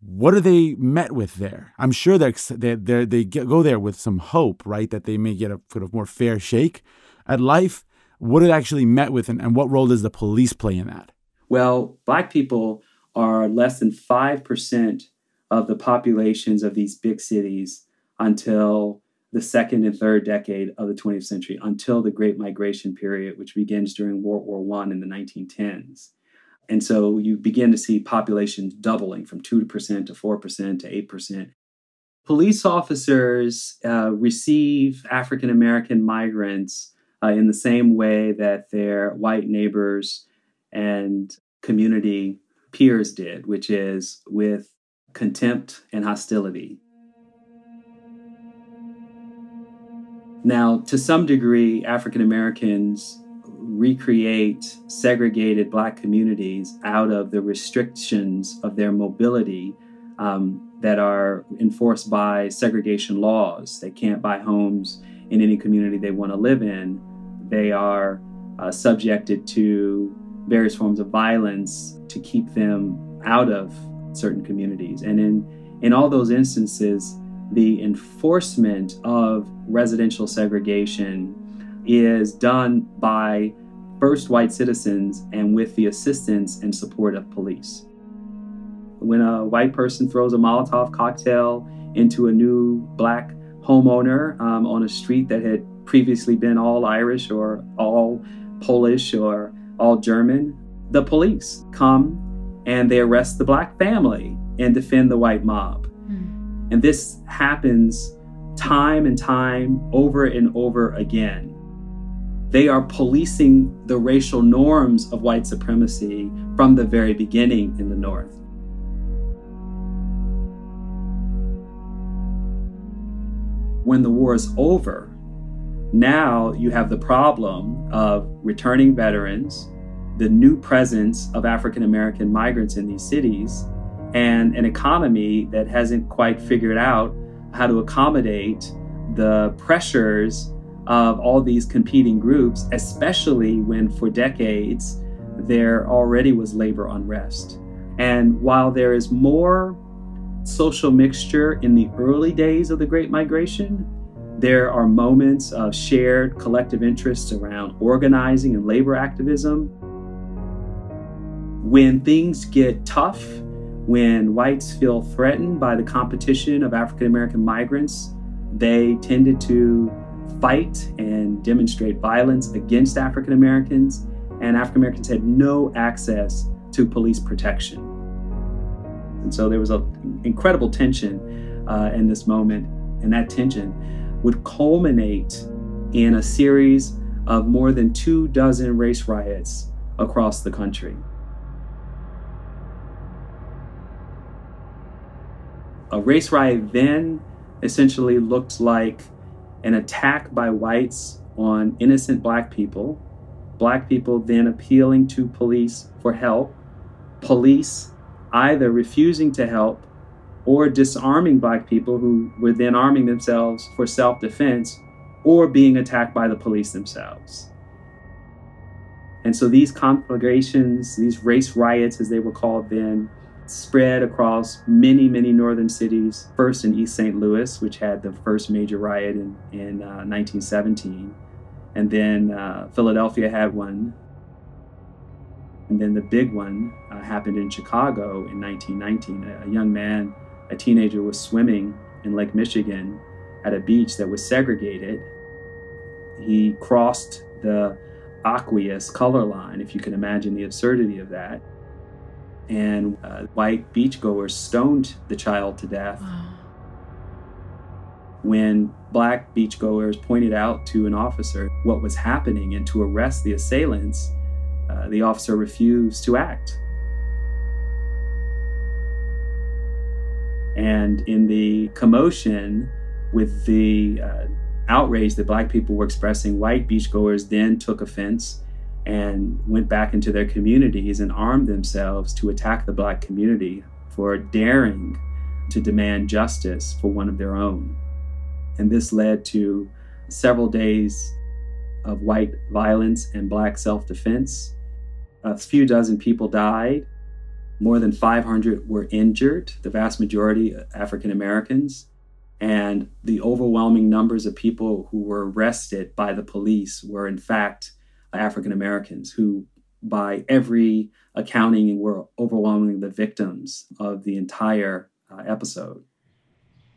[0.00, 1.72] what are they met with there?
[1.78, 5.34] I'm sure they're, they they they go there with some hope, right, that they may
[5.34, 6.82] get a sort of more fair shake
[7.26, 7.84] at life.
[8.18, 10.86] What are they actually met with, and, and what role does the police play in
[10.86, 11.10] that?
[11.48, 12.82] Well, black people
[13.14, 15.04] are less than five percent
[15.50, 17.86] of the populations of these big cities
[18.18, 19.02] until
[19.32, 23.54] the second and third decade of the 20th century, until the Great Migration period, which
[23.54, 26.10] begins during World War One in the 1910s.
[26.68, 31.50] And so you begin to see populations doubling from 2% to 4% to 8%.
[32.24, 39.46] Police officers uh, receive African American migrants uh, in the same way that their white
[39.46, 40.26] neighbors
[40.74, 42.40] and community
[42.72, 44.68] peers did, which is with
[45.12, 46.78] contempt and hostility.
[50.42, 58.76] Now, to some degree, African Americans recreate segregated black communities out of the restrictions of
[58.76, 59.74] their mobility
[60.18, 63.80] um, that are enforced by segregation laws.
[63.80, 67.00] They can't buy homes in any community they want to live in.
[67.48, 68.20] They are
[68.58, 70.14] uh, subjected to
[70.46, 73.74] various forms of violence to keep them out of
[74.12, 75.02] certain communities.
[75.02, 77.16] And in, in all those instances,
[77.52, 83.52] the enforcement of residential segregation is done by
[84.00, 87.84] first white citizens and with the assistance and support of police.
[88.98, 93.30] When a white person throws a Molotov cocktail into a new black
[93.60, 98.24] homeowner um, on a street that had previously been all Irish or all
[98.60, 100.58] Polish or all German,
[100.90, 105.86] the police come and they arrest the black family and defend the white mob.
[106.08, 106.72] Mm.
[106.72, 108.16] And this happens
[108.56, 111.50] time and time over and over again.
[112.50, 117.96] They are policing the racial norms of white supremacy from the very beginning in the
[117.96, 118.32] North.
[123.84, 125.13] When the war is over,
[125.94, 129.68] now you have the problem of returning veterans,
[130.18, 133.64] the new presence of African American migrants in these cities,
[134.12, 137.14] and an economy that hasn't quite figured out
[137.52, 138.72] how to accommodate
[139.14, 140.52] the pressures
[140.88, 145.00] of all these competing groups, especially when for decades
[145.38, 147.60] there already was labor unrest.
[147.98, 149.76] And while there is more
[150.42, 153.88] social mixture in the early days of the Great Migration,
[154.38, 159.68] there are moments of shared collective interests around organizing and labor activism.
[161.62, 163.24] When things get tough,
[163.86, 168.10] when whites feel threatened by the competition of African American migrants,
[168.52, 169.92] they tended to
[170.40, 174.06] fight and demonstrate violence against African Americans,
[174.40, 177.78] and African Americans had no access to police protection.
[179.22, 182.66] And so there was an incredible tension uh, in this moment,
[183.02, 183.72] and that tension
[184.24, 185.44] would culminate
[185.92, 190.96] in a series of more than two dozen race riots across the country.
[195.92, 197.20] A race riot then
[197.62, 199.02] essentially looked like
[199.62, 203.00] an attack by whites on innocent black people,
[203.58, 206.54] black people then appealing to police for help,
[207.20, 207.90] police
[208.32, 209.86] either refusing to help
[210.46, 214.78] or disarming black people who were then arming themselves for self defense
[215.24, 217.50] or being attacked by the police themselves.
[219.24, 223.08] And so these conflagrations, these race riots, as they were called then,
[223.46, 226.28] spread across many, many northern cities.
[226.36, 227.18] First in East St.
[227.18, 231.14] Louis, which had the first major riot in, in uh, 1917.
[231.74, 233.94] And then uh, Philadelphia had one.
[235.70, 239.24] And then the big one uh, happened in Chicago in 1919.
[239.24, 240.14] A, a young man,
[240.50, 243.00] a teenager, was swimming in Lake Michigan
[243.44, 245.02] at a beach that was segregated.
[246.20, 247.76] He crossed the
[248.24, 251.40] aqueous color line, if you can imagine the absurdity of that.
[252.48, 256.02] And uh, white beachgoers stoned the child to death.
[258.22, 263.34] When black beachgoers pointed out to an officer what was happening and to arrest the
[263.34, 264.10] assailants,
[264.70, 266.58] uh, the officer refused to act.
[270.56, 272.70] And in the commotion
[273.12, 274.26] with the uh,
[274.68, 278.42] outrage that black people were expressing, white beachgoers then took offense
[278.86, 284.16] and went back into their communities and armed themselves to attack the black community for
[284.18, 284.98] daring
[285.50, 287.76] to demand justice for one of their own.
[288.58, 289.68] And this led to
[290.08, 291.14] several days
[291.84, 294.54] of white violence and black self defense.
[295.22, 296.86] A few dozen people died.
[297.60, 301.86] More than 500 were injured, the vast majority African Americans.
[302.40, 307.72] And the overwhelming numbers of people who were arrested by the police were, in fact,
[308.12, 309.46] African Americans who,
[309.82, 315.84] by every accounting, were overwhelmingly the victims of the entire uh, episode.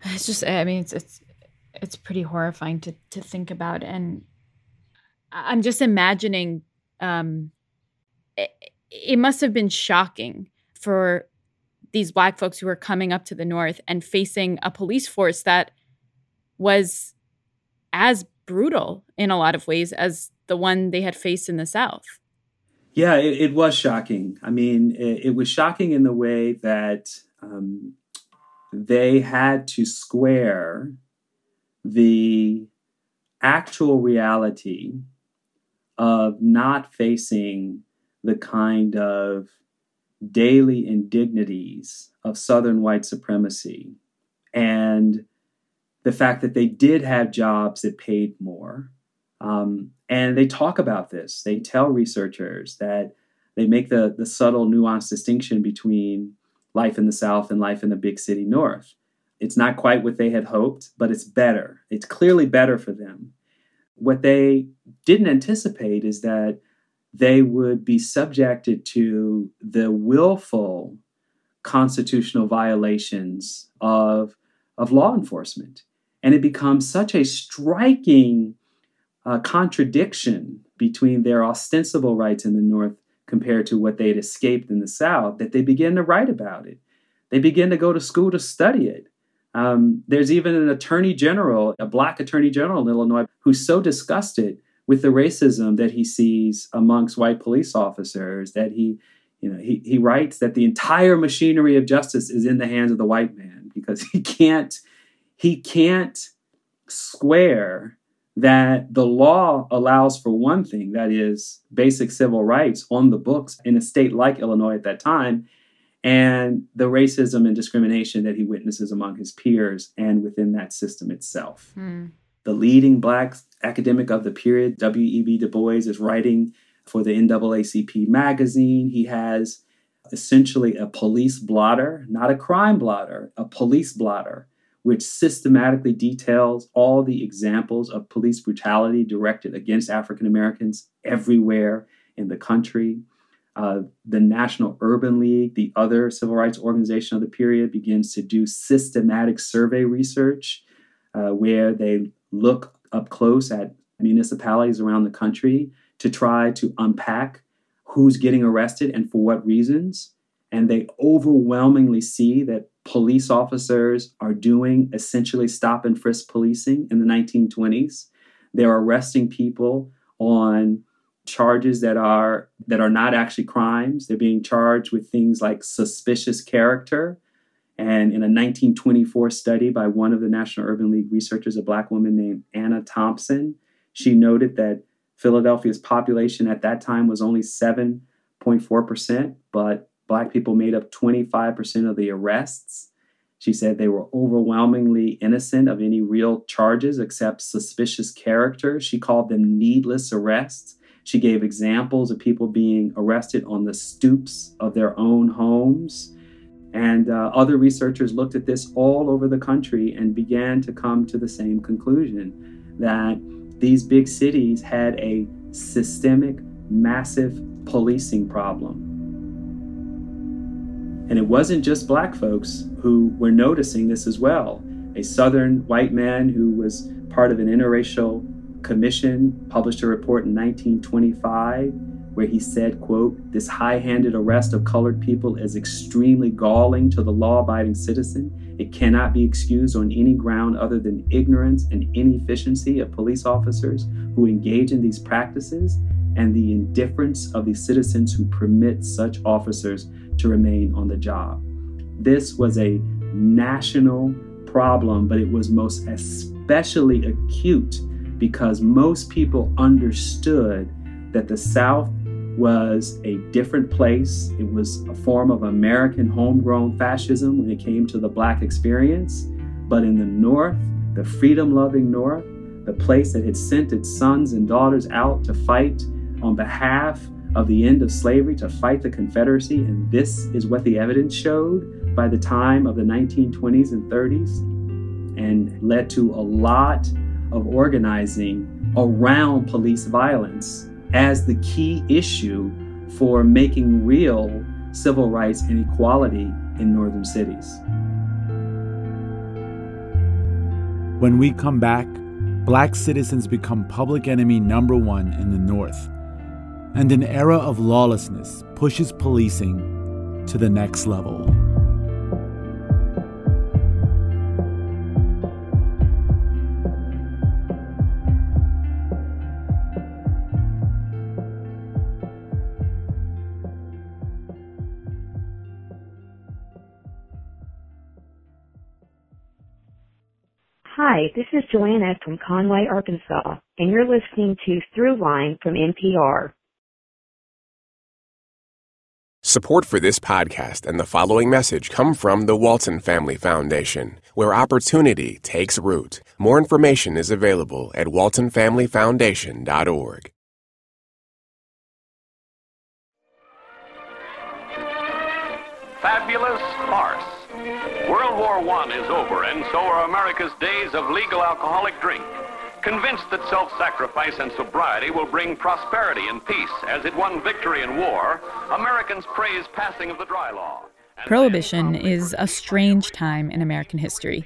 [0.05, 1.21] It's just, I mean, it's, it's,
[1.73, 3.83] it's pretty horrifying to, to think about.
[3.83, 4.23] And
[5.31, 6.61] I'm just imagining
[6.99, 7.51] um,
[8.37, 8.51] it,
[8.91, 10.49] it must have been shocking
[10.81, 11.27] for
[11.93, 15.43] these black folks who were coming up to the north and facing a police force
[15.43, 15.71] that
[16.57, 17.13] was
[17.93, 21.65] as brutal in a lot of ways as the one they had faced in the
[21.65, 22.05] south.
[22.93, 24.37] Yeah it, it was shocking.
[24.41, 27.09] I mean it, it, was shocking in the way that
[27.41, 27.93] um,
[28.73, 30.91] they had to square
[31.83, 32.67] the
[33.41, 34.93] actual reality
[35.97, 37.83] of not facing
[38.23, 39.49] the kind of
[40.31, 43.93] daily indignities of Southern white supremacy
[44.53, 45.25] and
[46.03, 48.89] the fact that they did have jobs that paid more.
[49.41, 51.43] Um, and they talk about this.
[51.43, 53.13] They tell researchers that
[53.55, 56.33] they make the, the subtle, nuanced distinction between
[56.73, 58.95] life in the South and life in the big city North.
[59.39, 61.81] It's not quite what they had hoped, but it's better.
[61.89, 63.33] It's clearly better for them.
[63.95, 64.67] What they
[65.05, 66.59] didn't anticipate is that
[67.17, 70.97] they would be subjected to the willful
[71.63, 74.35] constitutional violations of,
[74.77, 75.83] of law enforcement.
[76.21, 78.55] And it becomes such a striking
[79.25, 82.95] uh, contradiction between their ostensible rights in the North
[83.25, 86.67] compared to what they had escaped in the South that they begin to write about
[86.67, 86.79] it.
[87.29, 89.07] They begin to go to school to study it.
[89.53, 94.59] Um, there's even an attorney general, a black attorney general in Illinois, who's so disgusted
[94.87, 98.97] with the racism that he sees amongst white police officers that he
[99.41, 102.91] you know he, he writes that the entire machinery of justice is in the hands
[102.91, 104.79] of the white man because he can't
[105.35, 106.29] he can't
[106.87, 107.97] square
[108.35, 113.59] that the law allows for one thing that is basic civil rights on the books
[113.65, 115.47] in a state like illinois at that time
[116.03, 121.11] and the racism and discrimination that he witnesses among his peers and within that system
[121.11, 121.73] itself.
[121.75, 122.11] Mm
[122.47, 125.37] the leading black academic of the period, W.E.B.
[125.37, 126.53] Du Bois, is writing
[126.85, 128.89] for the NAACP magazine.
[128.89, 129.63] He has
[130.11, 134.47] essentially a police blotter, not a crime blotter, a police blotter,
[134.83, 142.29] which systematically details all the examples of police brutality directed against African Americans everywhere in
[142.29, 143.01] the country.
[143.55, 148.21] Uh, the National Urban League, the other civil rights organization of the period, begins to
[148.21, 150.63] do systematic survey research
[151.15, 157.41] uh, where they look up close at municipalities around the country to try to unpack
[157.83, 160.13] who's getting arrested and for what reasons.
[160.51, 166.99] And they overwhelmingly see that police officers are doing essentially stop and frisk policing in
[166.99, 168.05] the 1920s.
[168.53, 170.83] They're arresting people on
[171.25, 174.07] charges that are that are not actually crimes.
[174.07, 177.19] They're being charged with things like suspicious character
[177.77, 181.91] And in a 1924 study by one of the National Urban League researchers, a black
[181.91, 183.55] woman named Anna Thompson,
[183.93, 184.83] she noted that
[185.15, 191.95] Philadelphia's population at that time was only 7.4%, but black people made up 25% of
[191.95, 192.91] the arrests.
[193.39, 198.79] She said they were overwhelmingly innocent of any real charges except suspicious character.
[198.79, 200.77] She called them needless arrests.
[201.03, 206.13] She gave examples of people being arrested on the stoops of their own homes.
[206.73, 211.05] And uh, other researchers looked at this all over the country and began to come
[211.07, 213.19] to the same conclusion that
[213.59, 216.37] these big cities had a systemic,
[216.69, 218.83] massive policing problem.
[221.09, 224.61] And it wasn't just black folks who were noticing this as well.
[224.95, 228.25] A southern white man who was part of an interracial
[228.63, 231.73] commission published a report in 1925
[232.17, 237.11] where he said, quote, this high-handed arrest of colored people is extremely galling to the
[237.11, 238.55] law-abiding citizen.
[238.57, 243.85] It cannot be excused on any ground other than ignorance and inefficiency of police officers
[244.15, 245.75] who engage in these practices
[246.15, 249.85] and the indifference of the citizens who permit such officers
[250.17, 251.39] to remain on the job.
[251.99, 252.79] This was a
[253.13, 254.15] national
[254.47, 257.79] problem, but it was most especially acute
[258.17, 260.73] because most people understood
[261.13, 261.89] that the South
[262.37, 264.31] was a different place.
[264.39, 269.23] It was a form of American homegrown fascism when it came to the Black experience.
[269.67, 270.57] But in the North,
[270.93, 272.25] the freedom loving North,
[272.65, 275.81] the place that had sent its sons and daughters out to fight
[276.21, 277.01] on behalf
[277.35, 281.13] of the end of slavery, to fight the Confederacy, and this is what the evidence
[281.13, 284.39] showed by the time of the 1920s and 30s,
[285.17, 286.87] and led to a lot
[287.31, 292.51] of organizing around police violence as the key issue
[292.97, 297.59] for making real civil rights and equality in northern cities.
[300.99, 301.87] When we come back,
[302.45, 305.89] black citizens become public enemy number one in the North,
[306.73, 311.36] and an era of lawlessness pushes policing to the next level.
[330.77, 336.33] Hi, this is Joanna from Conway, Arkansas, and you're listening to Throughline from NPR.
[339.23, 344.35] Support for this podcast and the following message come from the Walton Family Foundation, where
[344.35, 346.03] opportunity takes root.
[346.19, 350.11] More information is available at waltonfamilyfoundation.org.
[358.67, 362.03] World is over, and so are America's days of legal alcoholic drink.
[362.61, 367.77] Convinced that self-sacrifice and sobriety will bring prosperity and peace as it won victory in
[367.77, 370.63] war, Americans praise passing of the dry law.
[371.05, 374.25] Prohibition is a strange time in American history.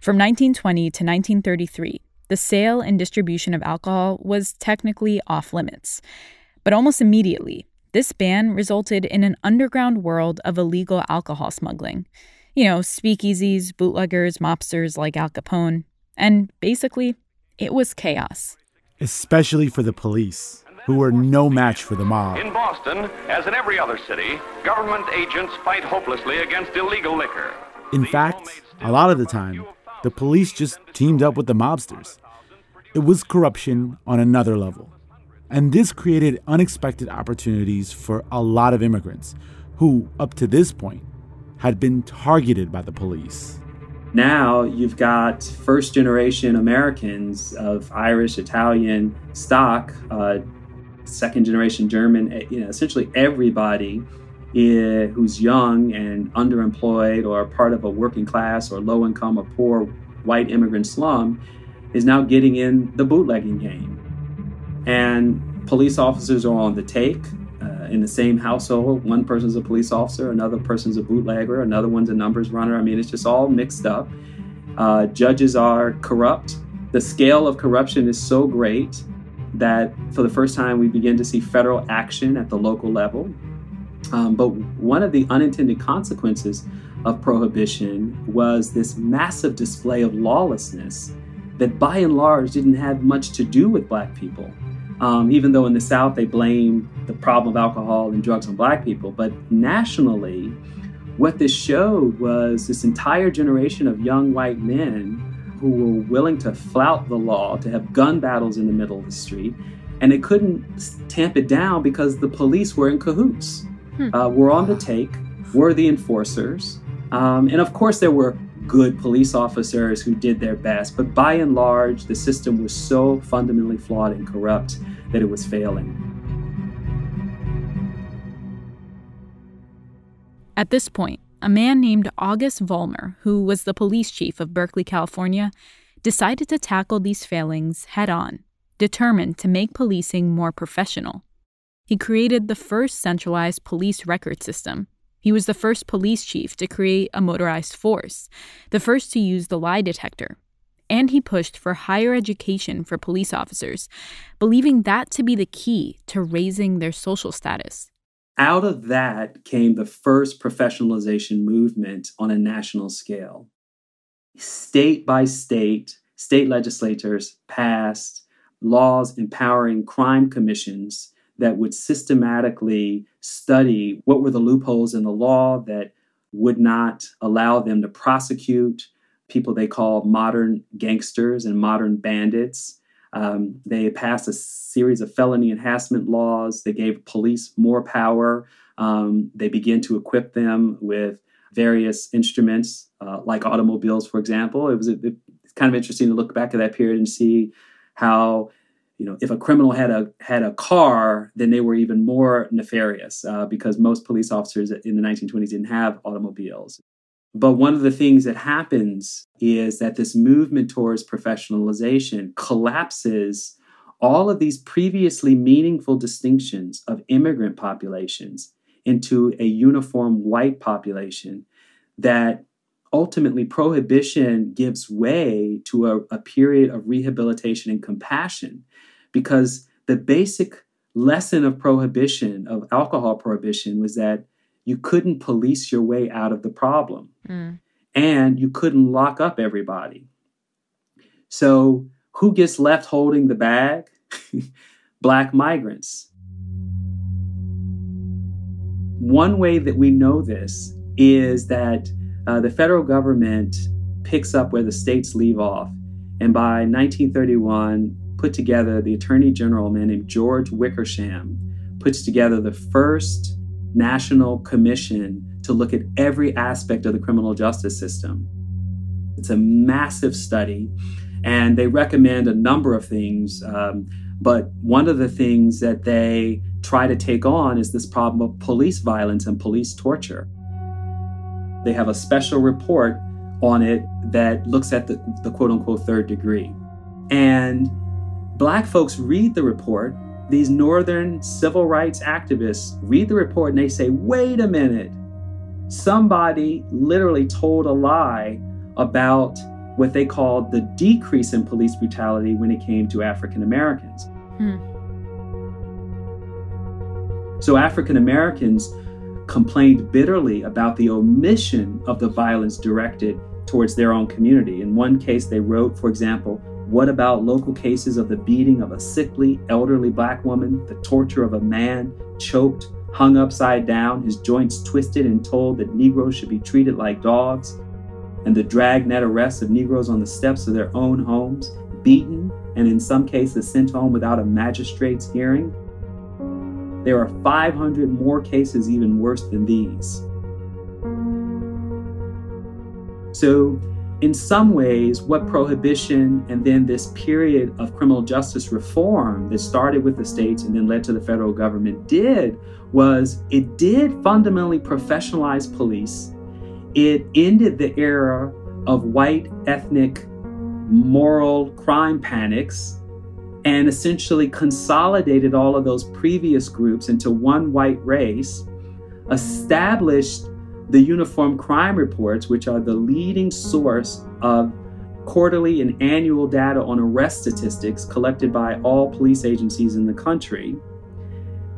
[0.00, 6.00] From 1920 to 1933, the sale and distribution of alcohol was technically off limits.
[6.62, 12.06] But almost immediately, this ban resulted in an underground world of illegal alcohol smuggling.
[12.54, 15.84] You know, speakeasies, bootleggers, mobsters like Al Capone.
[16.18, 17.14] And basically,
[17.56, 18.58] it was chaos.
[19.00, 22.36] Especially for the police, who were no match for the mob.
[22.36, 27.54] In Boston, as in every other city, government agents fight hopelessly against illegal liquor.
[27.94, 29.64] In fact, a lot of the time,
[30.02, 32.18] the police just teamed up with the mobsters.
[32.94, 34.92] It was corruption on another level.
[35.48, 39.34] And this created unexpected opportunities for a lot of immigrants
[39.76, 41.02] who, up to this point,
[41.62, 43.60] had been targeted by the police.
[44.12, 50.40] Now you've got first generation Americans of Irish, Italian stock, uh,
[51.04, 54.02] second generation German, eh, you know, essentially everybody
[54.56, 59.44] eh, who's young and underemployed or part of a working class or low income or
[59.56, 59.84] poor
[60.24, 61.40] white immigrant slum
[61.94, 64.82] is now getting in the bootlegging game.
[64.84, 67.22] And police officers are on the take
[67.62, 69.04] uh, in the same household.
[69.04, 72.76] One person's a police officer, another person's a bootlegger, another one's a numbers runner.
[72.76, 74.08] I mean, it's just all mixed up.
[74.76, 76.56] Uh, judges are corrupt.
[76.92, 79.02] The scale of corruption is so great
[79.54, 83.32] that for the first time we begin to see federal action at the local level.
[84.12, 86.64] Um, but one of the unintended consequences
[87.04, 91.12] of prohibition was this massive display of lawlessness
[91.58, 94.50] that by and large didn't have much to do with black people.
[95.00, 98.56] Um, even though in the South they blame the problem of alcohol and drugs on
[98.56, 100.48] black people, but nationally,
[101.16, 106.54] what this showed was this entire generation of young white men who were willing to
[106.54, 109.54] flout the law, to have gun battles in the middle of the street,
[110.00, 110.64] and they couldn't
[111.08, 113.64] tamp it down because the police were in cahoots,
[113.96, 114.12] hmm.
[114.14, 115.10] uh, were on the take,
[115.54, 116.78] were the enforcers.
[117.12, 118.36] Um, and of course, there were
[118.66, 123.20] good police officers who did their best, but by and large, the system was so
[123.20, 124.78] fundamentally flawed and corrupt
[125.12, 126.08] that it was failing.
[130.56, 134.84] At this point, a man named August Vollmer, who was the police chief of Berkeley,
[134.84, 135.50] California,
[136.02, 138.40] decided to tackle these failings head on,
[138.78, 141.24] determined to make policing more professional.
[141.86, 144.86] He created the first centralized police record system.
[145.22, 148.28] He was the first police chief to create a motorized force,
[148.70, 150.36] the first to use the lie detector.
[150.90, 153.88] And he pushed for higher education for police officers,
[154.38, 157.90] believing that to be the key to raising their social status.
[158.36, 163.48] Out of that came the first professionalization movement on a national scale.
[164.36, 168.26] State by state, state legislators passed
[168.60, 175.58] laws empowering crime commissions that would systematically study what were the loopholes in the law
[175.66, 175.92] that
[176.32, 178.88] would not allow them to prosecute
[179.28, 182.80] people they call modern gangsters and modern bandits
[183.12, 186.62] um, they passed a series of felony enhancement laws.
[186.62, 188.48] They gave police more power.
[188.78, 191.20] Um, they began to equip them with
[191.52, 194.70] various instruments, uh, like automobiles, for example.
[194.70, 194.96] It was a,
[195.44, 197.52] it's kind of interesting to look back at that period and see
[197.94, 198.50] how
[198.98, 202.48] you know if a criminal had a had a car then they were even more
[202.50, 206.80] nefarious uh, because most police officers in the 1920s didn't have automobiles.
[207.34, 213.56] But one of the things that happens is that this movement towards professionalization collapses
[214.00, 218.52] all of these previously meaningful distinctions of immigrant populations
[218.84, 221.46] into a uniform white population
[221.96, 222.44] that
[222.92, 228.64] ultimately prohibition gives way to a, a, period of rehabilitation and compassion
[229.12, 230.64] because the basic
[230.94, 234.24] lesson of prohibition of alcohol prohibition was that
[234.64, 237.08] you couldn't police your way out of the problem.
[237.28, 237.58] Mm.
[237.94, 240.06] And you couldn't lock up everybody.
[241.28, 243.84] So, who gets left holding the bag?
[245.02, 246.10] Black migrants.
[248.98, 251.90] One way that we know this is that
[252.26, 253.56] uh, the federal government
[254.04, 255.68] picks up where the states leave off.
[256.20, 261.38] And by 1931, put together the Attorney General, a man named George Wickersham,
[261.80, 263.36] puts together the first
[263.74, 268.28] national commission to look at every aspect of the criminal justice system.
[269.16, 270.70] It's a massive study,
[271.24, 273.42] and they recommend a number of things.
[273.42, 273.88] Um,
[274.20, 278.38] but one of the things that they try to take on is this problem of
[278.38, 280.28] police violence and police torture.
[281.64, 282.98] They have a special report
[283.40, 286.54] on it that looks at the, the quote unquote third degree.
[287.10, 287.70] And
[288.38, 289.96] black folks read the report
[290.32, 294.90] these northern civil rights activists read the report and they say, wait a minute,
[295.68, 298.40] somebody literally told a lie
[298.78, 299.38] about
[299.76, 304.04] what they called the decrease in police brutality when it came to African Americans.
[304.38, 304.56] Hmm.
[307.42, 308.72] So African Americans
[309.32, 314.60] complained bitterly about the omission of the violence directed towards their own community.
[314.60, 318.72] In one case, they wrote, for example, what about local cases of the beating of
[318.72, 324.18] a sickly, elderly black woman, the torture of a man choked, hung upside down, his
[324.18, 327.58] joints twisted, and told that Negroes should be treated like dogs,
[328.26, 331.52] and the dragnet arrests of Negroes on the steps of their own homes,
[331.82, 335.54] beaten, and in some cases sent home without a magistrate's hearing?
[336.84, 340.02] There are 500 more cases even worse than these.
[343.12, 343.60] So,
[344.00, 349.84] in some ways, what prohibition and then this period of criminal justice reform that started
[349.84, 352.36] with the states and then led to the federal government did
[352.72, 356.12] was it did fundamentally professionalize police.
[356.74, 358.32] It ended the era
[358.66, 360.04] of white ethnic
[360.68, 362.80] moral crime panics
[363.44, 368.44] and essentially consolidated all of those previous groups into one white race,
[369.10, 370.26] established
[370.70, 374.52] the Uniform Crime Reports, which are the leading source of
[375.04, 380.56] quarterly and annual data on arrest statistics collected by all police agencies in the country,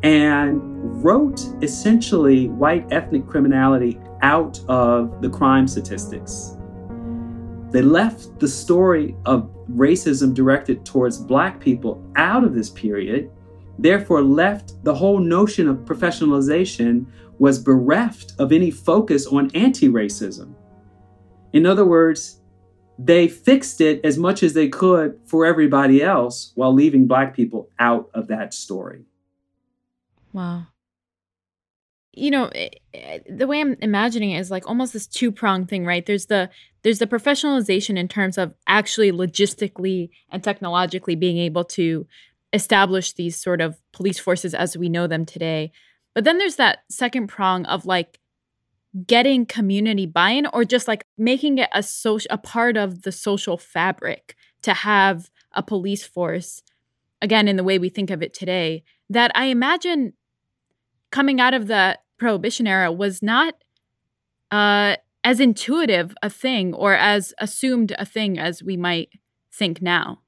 [0.02, 0.60] and
[1.04, 6.56] wrote essentially white ethnic criminality out of the crime statistics.
[7.70, 13.30] They left the story of racism directed towards black people out of this period
[13.78, 17.06] therefore left the whole notion of professionalization
[17.38, 20.54] was bereft of any focus on anti racism.
[21.52, 22.40] In other words,
[22.98, 27.68] they fixed it as much as they could for everybody else while leaving black people
[27.78, 29.04] out of that story.
[30.32, 30.66] Wow.
[32.16, 35.84] You know, eh, eh, the way I'm imagining it is like almost this two-pronged thing,
[35.84, 36.04] right?
[36.04, 36.50] There's the
[36.82, 42.06] there's the professionalization in terms of actually logistically and technologically being able to
[42.52, 45.72] establish these sort of police forces as we know them today.
[46.14, 48.20] But then there's that second prong of like
[49.06, 53.56] getting community buy-in or just like making it a social a part of the social
[53.58, 56.62] fabric to have a police force
[57.20, 60.12] again in the way we think of it today that i imagine
[61.10, 63.54] coming out of the prohibition era was not
[64.50, 69.10] uh, as intuitive a thing or as assumed a thing as we might
[69.52, 70.20] think now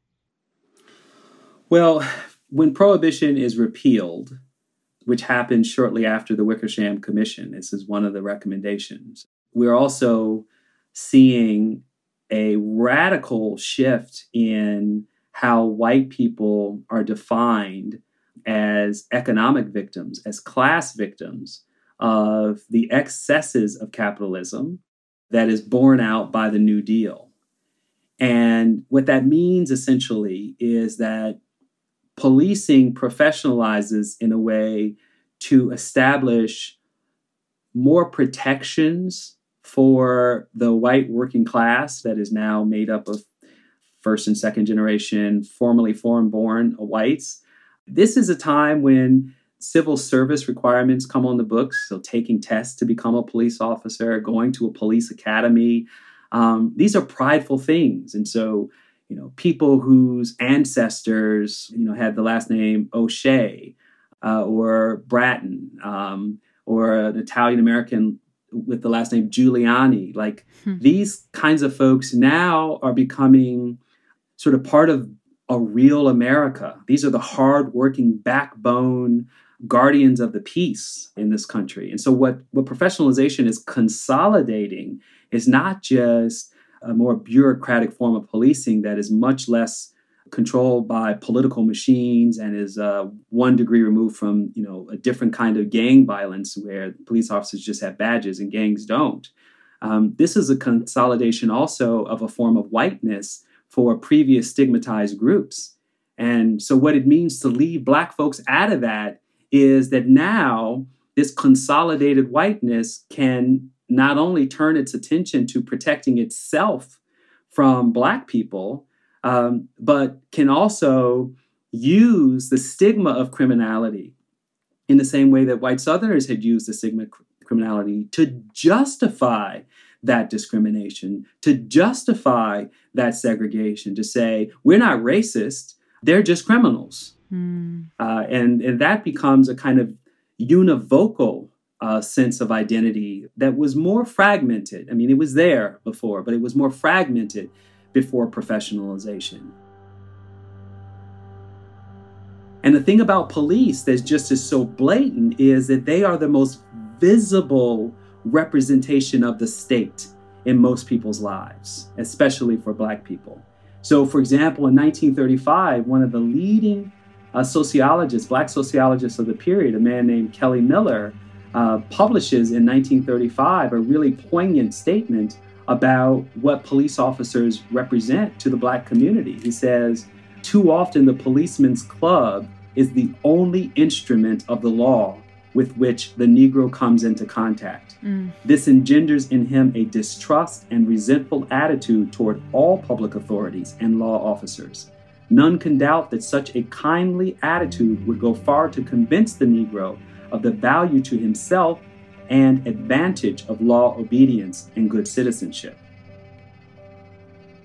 [1.71, 2.07] well
[2.51, 4.39] when prohibition is repealed
[5.07, 7.53] which happened shortly after the Wickersham Commission.
[7.53, 9.29] This is one of the recommendations.
[9.55, 10.45] We're also
[10.93, 11.85] seeing
[12.29, 18.01] a radical shift in how white people are defined
[18.47, 21.63] as economic victims, as class victims
[21.99, 24.81] of the excesses of capitalism
[25.31, 27.31] that is borne out by the New Deal.
[28.19, 31.41] And what that means essentially is that
[32.17, 34.97] policing professionalizes in a way
[35.39, 36.79] to establish
[37.75, 43.23] more protections for the white working class that is now made up of
[44.01, 47.43] first and second generation, formerly foreign born whites.
[47.87, 51.87] This is a time when civil service requirements come on the books.
[51.89, 55.87] So, taking tests to become a police officer, going to a police academy.
[56.33, 58.15] Um, these are prideful things.
[58.15, 58.71] And so,
[59.09, 63.75] you know, people whose ancestors, you know, had the last name O'Shea
[64.25, 68.19] uh, or Bratton um, or an Italian American
[68.53, 70.79] with the last name Giuliani, like hmm.
[70.79, 73.79] these kinds of folks now are becoming
[74.37, 75.09] sort of part of
[75.49, 76.81] a real America.
[76.89, 79.29] These are the hardworking backbone
[79.67, 81.91] guardians of the peace in this country.
[81.91, 85.01] And so what, what professionalization is consolidating
[85.31, 86.53] is not just
[86.83, 89.93] a more bureaucratic form of policing that is much less
[90.31, 95.33] controlled by political machines and is uh, one degree removed from you know a different
[95.33, 99.29] kind of gang violence where police officers just have badges and gangs don't.
[99.83, 105.77] Um, this is a consolidation also of a form of whiteness for previous stigmatized groups.
[106.19, 110.87] And so, what it means to leave Black folks out of that is that now
[111.15, 117.01] this consolidated whiteness can not only turn its attention to protecting itself
[117.51, 118.87] from Black people,
[119.25, 121.33] um, but can also
[121.73, 124.15] use the stigma of criminality
[124.89, 127.11] in the same way that white Southerners had used the stigma of
[127.45, 129.61] criminality to justify
[130.03, 137.16] that discrimination, to justify that segregation, to say, we're not racist, they're just criminals.
[137.33, 137.89] Mm.
[137.99, 139.95] Uh, and, and that becomes a kind of
[140.41, 141.49] univocal
[141.81, 144.89] uh, sense of identity that was more fragmented.
[144.91, 147.51] I mean, it was there before, but it was more fragmented
[147.93, 149.51] before professionalization.
[152.63, 156.29] And the thing about police that's just is so blatant is that they are the
[156.29, 156.63] most
[156.99, 160.09] visible representation of the state
[160.47, 163.41] in most people's lives, especially for Black people.
[163.83, 166.91] So, for example, in 1935, one of the leading
[167.37, 171.13] uh, sociologist, Black sociologist of the period, a man named Kelly Miller,
[171.55, 178.57] uh, publishes in 1935 a really poignant statement about what police officers represent to the
[178.57, 179.39] black community.
[179.41, 180.07] He says,
[180.43, 185.19] Too often the policeman's club is the only instrument of the law
[185.53, 187.97] with which the Negro comes into contact.
[188.03, 188.31] Mm.
[188.45, 194.23] This engenders in him a distrust and resentful attitude toward all public authorities and law
[194.23, 194.91] officers.
[195.29, 199.99] None can doubt that such a kindly attitude would go far to convince the Negro
[200.31, 201.81] of the value to himself
[202.29, 205.79] and advantage of law obedience and good citizenship.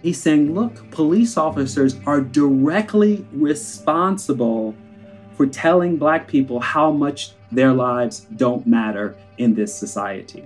[0.01, 4.75] He's saying, look, police officers are directly responsible
[5.35, 10.43] for telling Black people how much their lives don't matter in this society.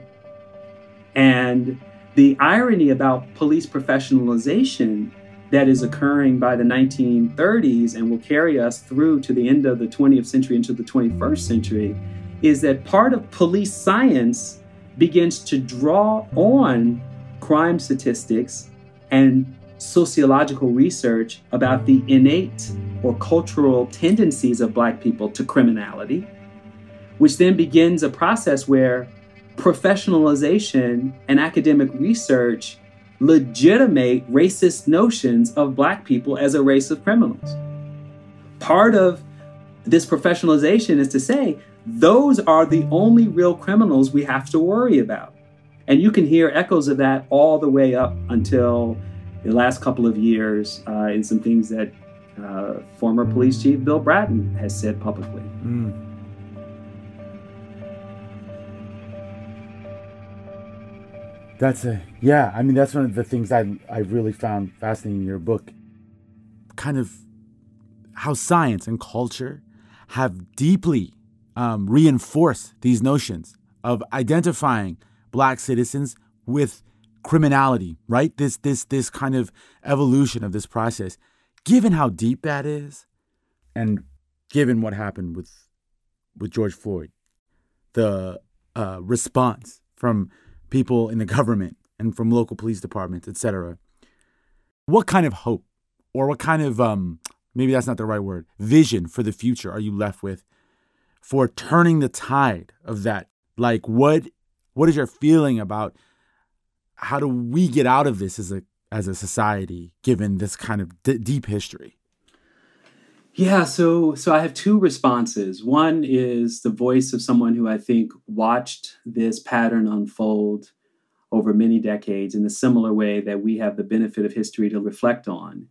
[1.15, 1.79] And
[2.15, 5.11] the irony about police professionalization
[5.55, 9.79] that is occurring by the 1930s and will carry us through to the end of
[9.79, 11.95] the 20th century into the 21st century
[12.41, 14.59] is that part of police science
[14.97, 17.01] begins to draw on
[17.39, 18.69] crime statistics
[19.11, 22.69] and sociological research about the innate
[23.01, 26.27] or cultural tendencies of black people to criminality,
[27.17, 29.07] which then begins a process where
[29.55, 32.77] professionalization and academic research
[33.19, 37.55] legitimate racist notions of black people as a race of criminals.
[38.59, 39.23] Part of
[39.83, 44.99] this professionalization is to say those are the only real criminals we have to worry
[44.99, 45.33] about.
[45.87, 48.97] And you can hear echoes of that all the way up until
[49.43, 51.91] the last couple of years uh, in some things that
[52.43, 55.43] uh, former police chief Bill Bratton has said publicly.
[55.63, 56.04] Mm.
[61.57, 62.51] That's a yeah.
[62.53, 65.71] I mean, that's one of the things I I really found fascinating in your book.
[66.75, 67.13] Kind of
[68.13, 69.63] how science and culture
[70.09, 71.13] have deeply
[71.55, 74.97] um, reinforced these notions of identifying
[75.31, 76.83] black citizens with
[77.23, 77.97] criminality.
[78.07, 78.35] Right.
[78.35, 79.51] This this this kind of
[79.83, 81.17] evolution of this process.
[81.63, 83.07] Given how deep that is,
[83.73, 84.03] and
[84.49, 85.51] given what happened with
[86.37, 87.11] with George Floyd,
[87.93, 88.41] the
[88.75, 90.29] uh, response from
[90.69, 93.77] people in the government and from local police departments, etc.
[94.85, 95.63] What kind of hope
[96.13, 97.19] or what kind of um
[97.53, 100.43] maybe that's not the right word, vision for the future are you left with
[101.21, 103.27] for turning the tide of that?
[103.57, 104.23] Like what
[104.73, 105.95] what is your feeling about
[106.95, 110.81] how do we get out of this as a as a society given this kind
[110.81, 111.97] of d- deep history?
[113.37, 115.61] Yeah, so so I have two responses.
[115.61, 120.71] One is the voice of someone who I think watched this pattern unfold
[121.33, 124.79] over many decades in a similar way that we have the benefit of history to
[124.79, 125.67] reflect on.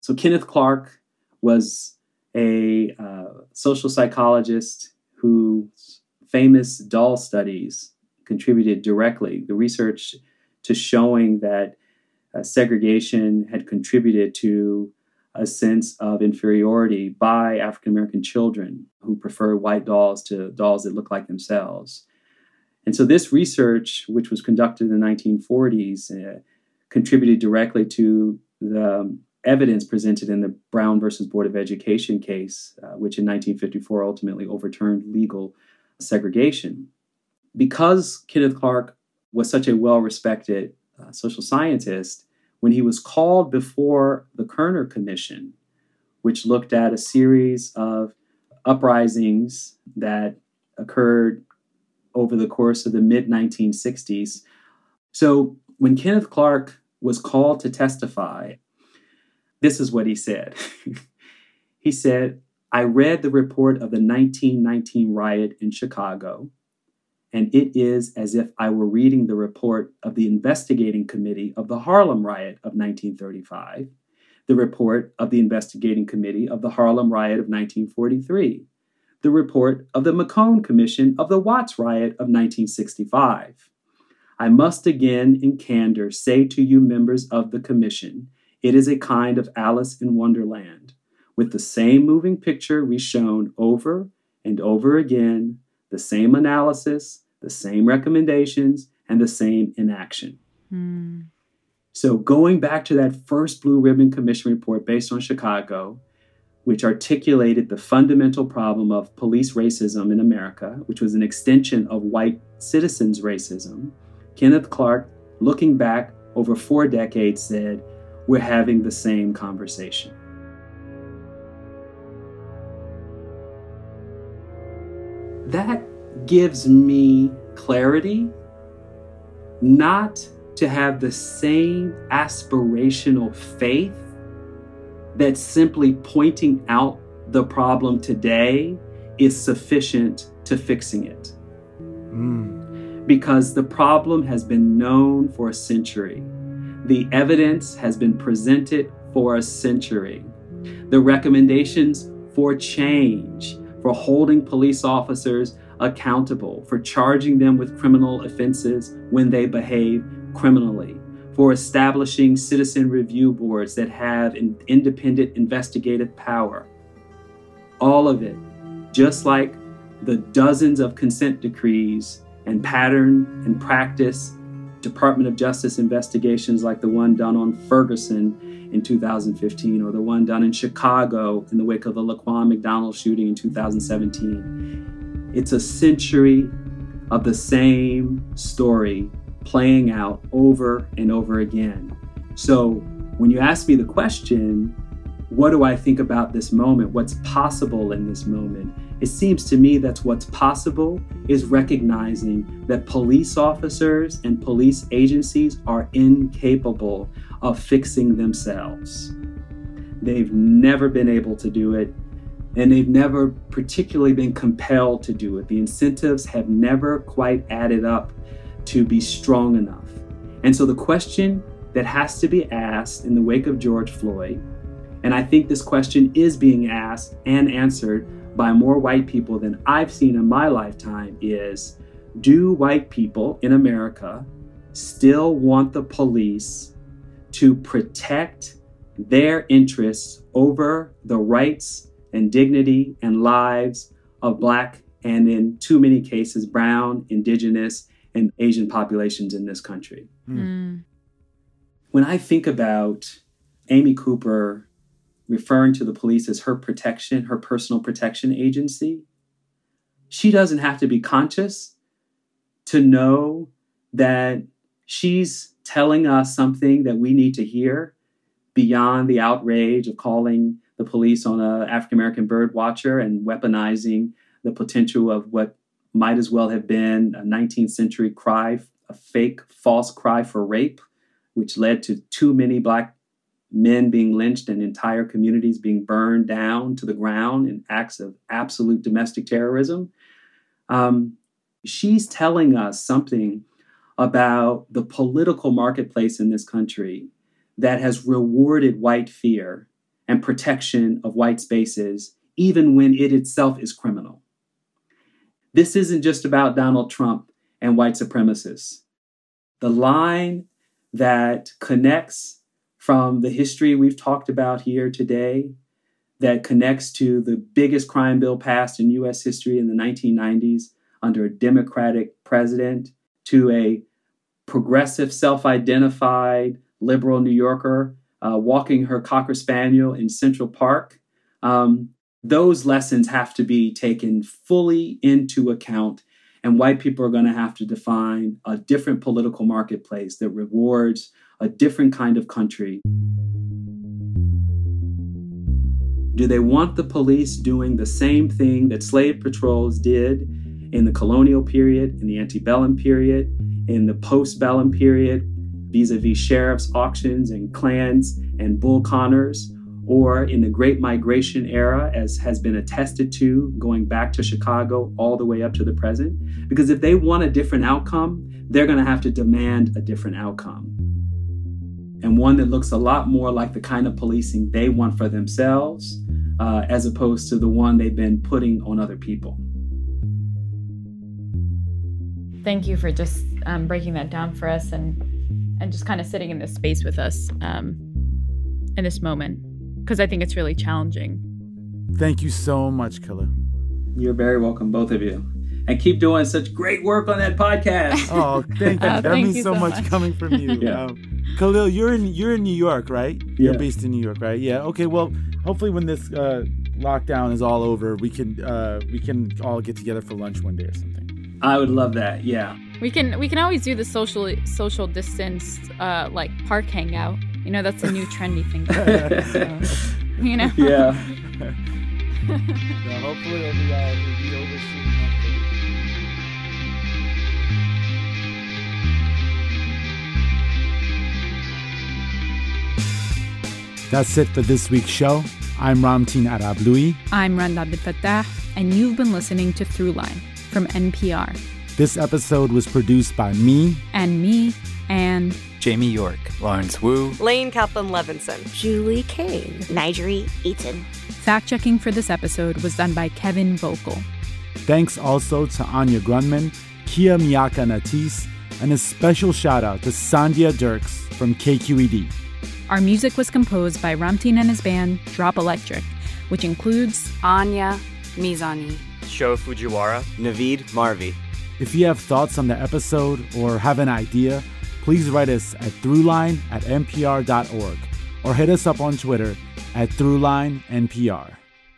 [0.00, 1.00] So Kenneth Clark
[1.42, 1.98] was
[2.34, 7.92] a uh, social psychologist whose famous doll studies
[8.24, 10.14] contributed directly the research
[10.62, 11.76] to showing that
[12.34, 14.90] uh, segregation had contributed to
[15.38, 20.94] a sense of inferiority by African American children who prefer white dolls to dolls that
[20.94, 22.04] look like themselves.
[22.84, 26.40] And so, this research, which was conducted in the 1940s, uh,
[26.88, 32.78] contributed directly to the um, evidence presented in the Brown versus Board of Education case,
[32.82, 35.54] uh, which in 1954 ultimately overturned legal
[36.00, 36.88] segregation.
[37.56, 38.96] Because Kenneth Clark
[39.32, 42.26] was such a well respected uh, social scientist,
[42.60, 45.54] when he was called before the Kerner Commission,
[46.22, 48.12] which looked at a series of
[48.64, 50.36] uprisings that
[50.78, 51.44] occurred
[52.14, 54.42] over the course of the mid 1960s.
[55.12, 58.54] So when Kenneth Clark was called to testify,
[59.60, 60.54] this is what he said.
[61.78, 62.40] he said,
[62.72, 66.50] I read the report of the 1919 riot in Chicago
[67.36, 71.68] and it is as if I were reading the report of the investigating committee of
[71.68, 73.90] the Harlem riot of 1935,
[74.46, 78.64] the report of the investigating committee of the Harlem riot of 1943,
[79.20, 83.68] the report of the McCone Commission of the Watts riot of 1965.
[84.38, 88.28] I must again, in candor, say to you, members of the commission,
[88.62, 90.94] it is a kind of Alice in Wonderland,
[91.36, 94.08] with the same moving picture reshown over
[94.42, 95.58] and over again
[95.90, 100.38] the same analysis, the same recommendations, and the same inaction.
[100.72, 101.26] Mm.
[101.92, 106.00] So, going back to that first Blue Ribbon Commission report based on Chicago,
[106.64, 112.02] which articulated the fundamental problem of police racism in America, which was an extension of
[112.02, 113.92] white citizens' racism,
[114.34, 115.08] Kenneth Clark,
[115.40, 117.82] looking back over four decades, said,
[118.26, 120.12] We're having the same conversation.
[125.46, 125.80] that
[126.24, 128.28] gives me clarity
[129.60, 133.92] not to have the same aspirational faith
[135.16, 136.98] that simply pointing out
[137.28, 138.76] the problem today
[139.18, 141.32] is sufficient to fixing it.
[141.80, 143.06] Mm.
[143.06, 146.22] Because the problem has been known for a century.
[146.84, 150.24] The evidence has been presented for a century.
[150.88, 158.94] The recommendations for change for holding police officers accountable, for charging them with criminal offenses
[159.10, 160.04] when they behave
[160.34, 160.96] criminally,
[161.34, 166.66] for establishing citizen review boards that have an independent investigative power.
[167.80, 168.36] All of it,
[168.92, 169.54] just like
[170.02, 174.32] the dozens of consent decrees and pattern and practice
[174.80, 180.24] Department of Justice investigations like the one done on Ferguson in 2015 or the one
[180.24, 185.15] done in Chicago in the wake of the Laquan McDonald shooting in 2017.
[185.36, 186.48] It's a century
[187.10, 189.10] of the same story
[189.44, 191.94] playing out over and over again.
[192.36, 192.76] So
[193.18, 194.74] when you ask me the question,
[195.28, 196.88] what do I think about this moment?
[196.88, 198.72] What's possible in this moment?
[199.02, 205.60] It seems to me that what's possible is recognizing that police officers and police agencies
[205.66, 207.10] are incapable
[207.42, 209.12] of fixing themselves.
[210.00, 211.92] They've never been able to do it,
[212.56, 215.46] and they've never particularly been compelled to do it.
[215.46, 218.12] The incentives have never quite added up
[218.66, 219.88] to be strong enough.
[220.42, 221.42] And so the question
[221.74, 224.42] that has to be asked in the wake of George Floyd,
[225.02, 229.60] and I think this question is being asked and answered by more white people than
[229.66, 231.78] I've seen in my lifetime is
[232.20, 234.24] do white people in America
[234.72, 236.74] still want the police
[237.32, 238.56] to protect
[238.98, 243.92] their interests over the rights and dignity and lives
[244.22, 250.08] of Black and, in too many cases, Brown, Indigenous, and Asian populations in this country?
[250.28, 250.84] Mm.
[251.90, 253.20] When I think about
[253.68, 254.68] Amy Cooper
[255.28, 259.02] referring to the police as her protection, her personal protection agency,
[260.08, 261.76] she doesn't have to be conscious
[262.66, 263.48] to know
[263.92, 264.42] that
[264.86, 267.94] she's telling us something that we need to hear
[268.54, 274.12] beyond the outrage of calling the police on an African American bird watcher and weaponizing
[274.44, 275.56] the potential of what
[275.92, 280.80] might as well have been a 19th century cry, a fake false cry for rape,
[281.34, 282.94] which led to too many black
[283.50, 288.14] men being lynched and entire communities being burned down to the ground in acts of
[288.28, 289.90] absolute domestic terrorism.
[290.68, 291.16] Um,
[291.64, 293.44] she's telling us something
[293.98, 297.08] about the political marketplace in this country
[297.56, 299.68] that has rewarded white fear
[300.08, 304.22] and protection of white spaces, even when it itself is criminal.
[305.52, 307.30] This isn't just about Donald Trump
[307.60, 308.82] and white supremacists.
[309.60, 310.46] The line
[310.92, 312.40] that connects
[312.76, 315.50] from the history we've talked about here today,
[316.20, 321.24] that connects to the biggest crime bill passed in US history in the 1990s under
[321.24, 322.90] a Democratic president,
[323.24, 323.82] to a
[324.46, 330.98] progressive, self identified liberal New Yorker uh, walking her Cocker Spaniel in Central Park.
[331.42, 331.90] Um,
[332.22, 336.02] those lessons have to be taken fully into account.
[336.42, 341.10] And white people are going to have to define a different political marketplace that rewards
[341.40, 342.80] a different kind of country.
[346.14, 350.22] Do they want the police doing the same thing that slave patrols did
[350.72, 353.26] in the colonial period, in the antebellum period,
[353.68, 355.30] in the postbellum period,
[355.70, 359.52] vis a vis sheriff's auctions and Klans and Bull Connors?
[359.86, 364.92] or in the Great Migration era, as has been attested to going back to Chicago
[364.98, 366.48] all the way up to the present.
[366.48, 370.16] Because if they want a different outcome, they're going to have to demand a different
[370.16, 370.72] outcome.
[372.02, 375.08] And one that looks a lot more like the kind of policing they want for
[375.08, 376.00] themselves,
[376.40, 379.38] uh, as opposed to the one they've been putting on other people.
[382.42, 385.15] Thank you for just um, breaking that down for us and
[385.60, 387.76] and just kind of sitting in this space with us um,
[388.76, 389.40] in this moment
[389.84, 391.22] because I think it's really challenging.
[391.96, 393.28] Thank you so much, Khalil.
[393.96, 395.24] You're very welcome, both of you.
[395.68, 398.08] And keep doing such great work on that podcast.
[398.12, 398.88] Oh, thank you.
[398.88, 399.90] Oh, that thank means you so, so much, much.
[399.90, 400.52] coming from you.
[400.60, 400.84] Yeah.
[400.84, 403.20] Um, Khalil, you're in you're in New York, right?
[403.36, 404.38] You're based in New York, right?
[404.38, 404.60] Yeah.
[404.62, 404.86] Okay.
[404.86, 405.12] Well,
[405.44, 406.44] hopefully, when this uh,
[406.78, 410.54] lockdown is all over, we can uh, we can all get together for lunch one
[410.56, 411.38] day or something.
[411.42, 412.24] I would love that.
[412.24, 412.56] Yeah.
[412.80, 417.16] We can we can always do the social social distance uh, like park hangout.
[417.44, 418.66] You know that's a new trendy thing.
[419.32, 420.50] So, you know.
[420.56, 420.96] Yeah.
[422.28, 424.96] Yeah, hopefully, it'll be, uh, it'll be over soon.
[433.92, 435.22] That's it for this week's show.
[435.60, 436.96] I'm Ramtin Arablouei.
[437.12, 440.20] I'm Rund Abdelfatah, and you've been listening to Throughline
[440.50, 441.55] from NPR.
[441.76, 444.54] This episode was produced by me, And me,
[444.88, 450.84] and Jamie York, Lawrence Wu, Lane Kaplan Levenson, Julie Caine, Nigeri Eaton.
[451.10, 454.02] fact checking for this episode was done by Kevin Vocke.
[454.64, 456.50] Thanks also to Anya Grundmann,
[456.86, 458.26] Kia Miakka Natisse,
[458.62, 462.10] and a special shout out to Sandhya Dirks from KQED.
[462.70, 465.84] Our music was composed by Ramtin and his band Drop Electric,
[466.30, 467.78] which includes Anya
[468.14, 468.78] Mizani.
[469.06, 470.02] Sho Fujiwara.
[470.16, 471.14] Naveed Marvi.
[471.58, 474.42] If you have thoughts on the episode or have an idea,
[474.82, 477.78] please write us at throughline at npr.org
[478.24, 479.34] or hit us up on Twitter
[479.74, 481.34] at throughlinenpr.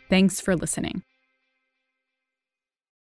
[0.09, 1.03] Thanks for listening.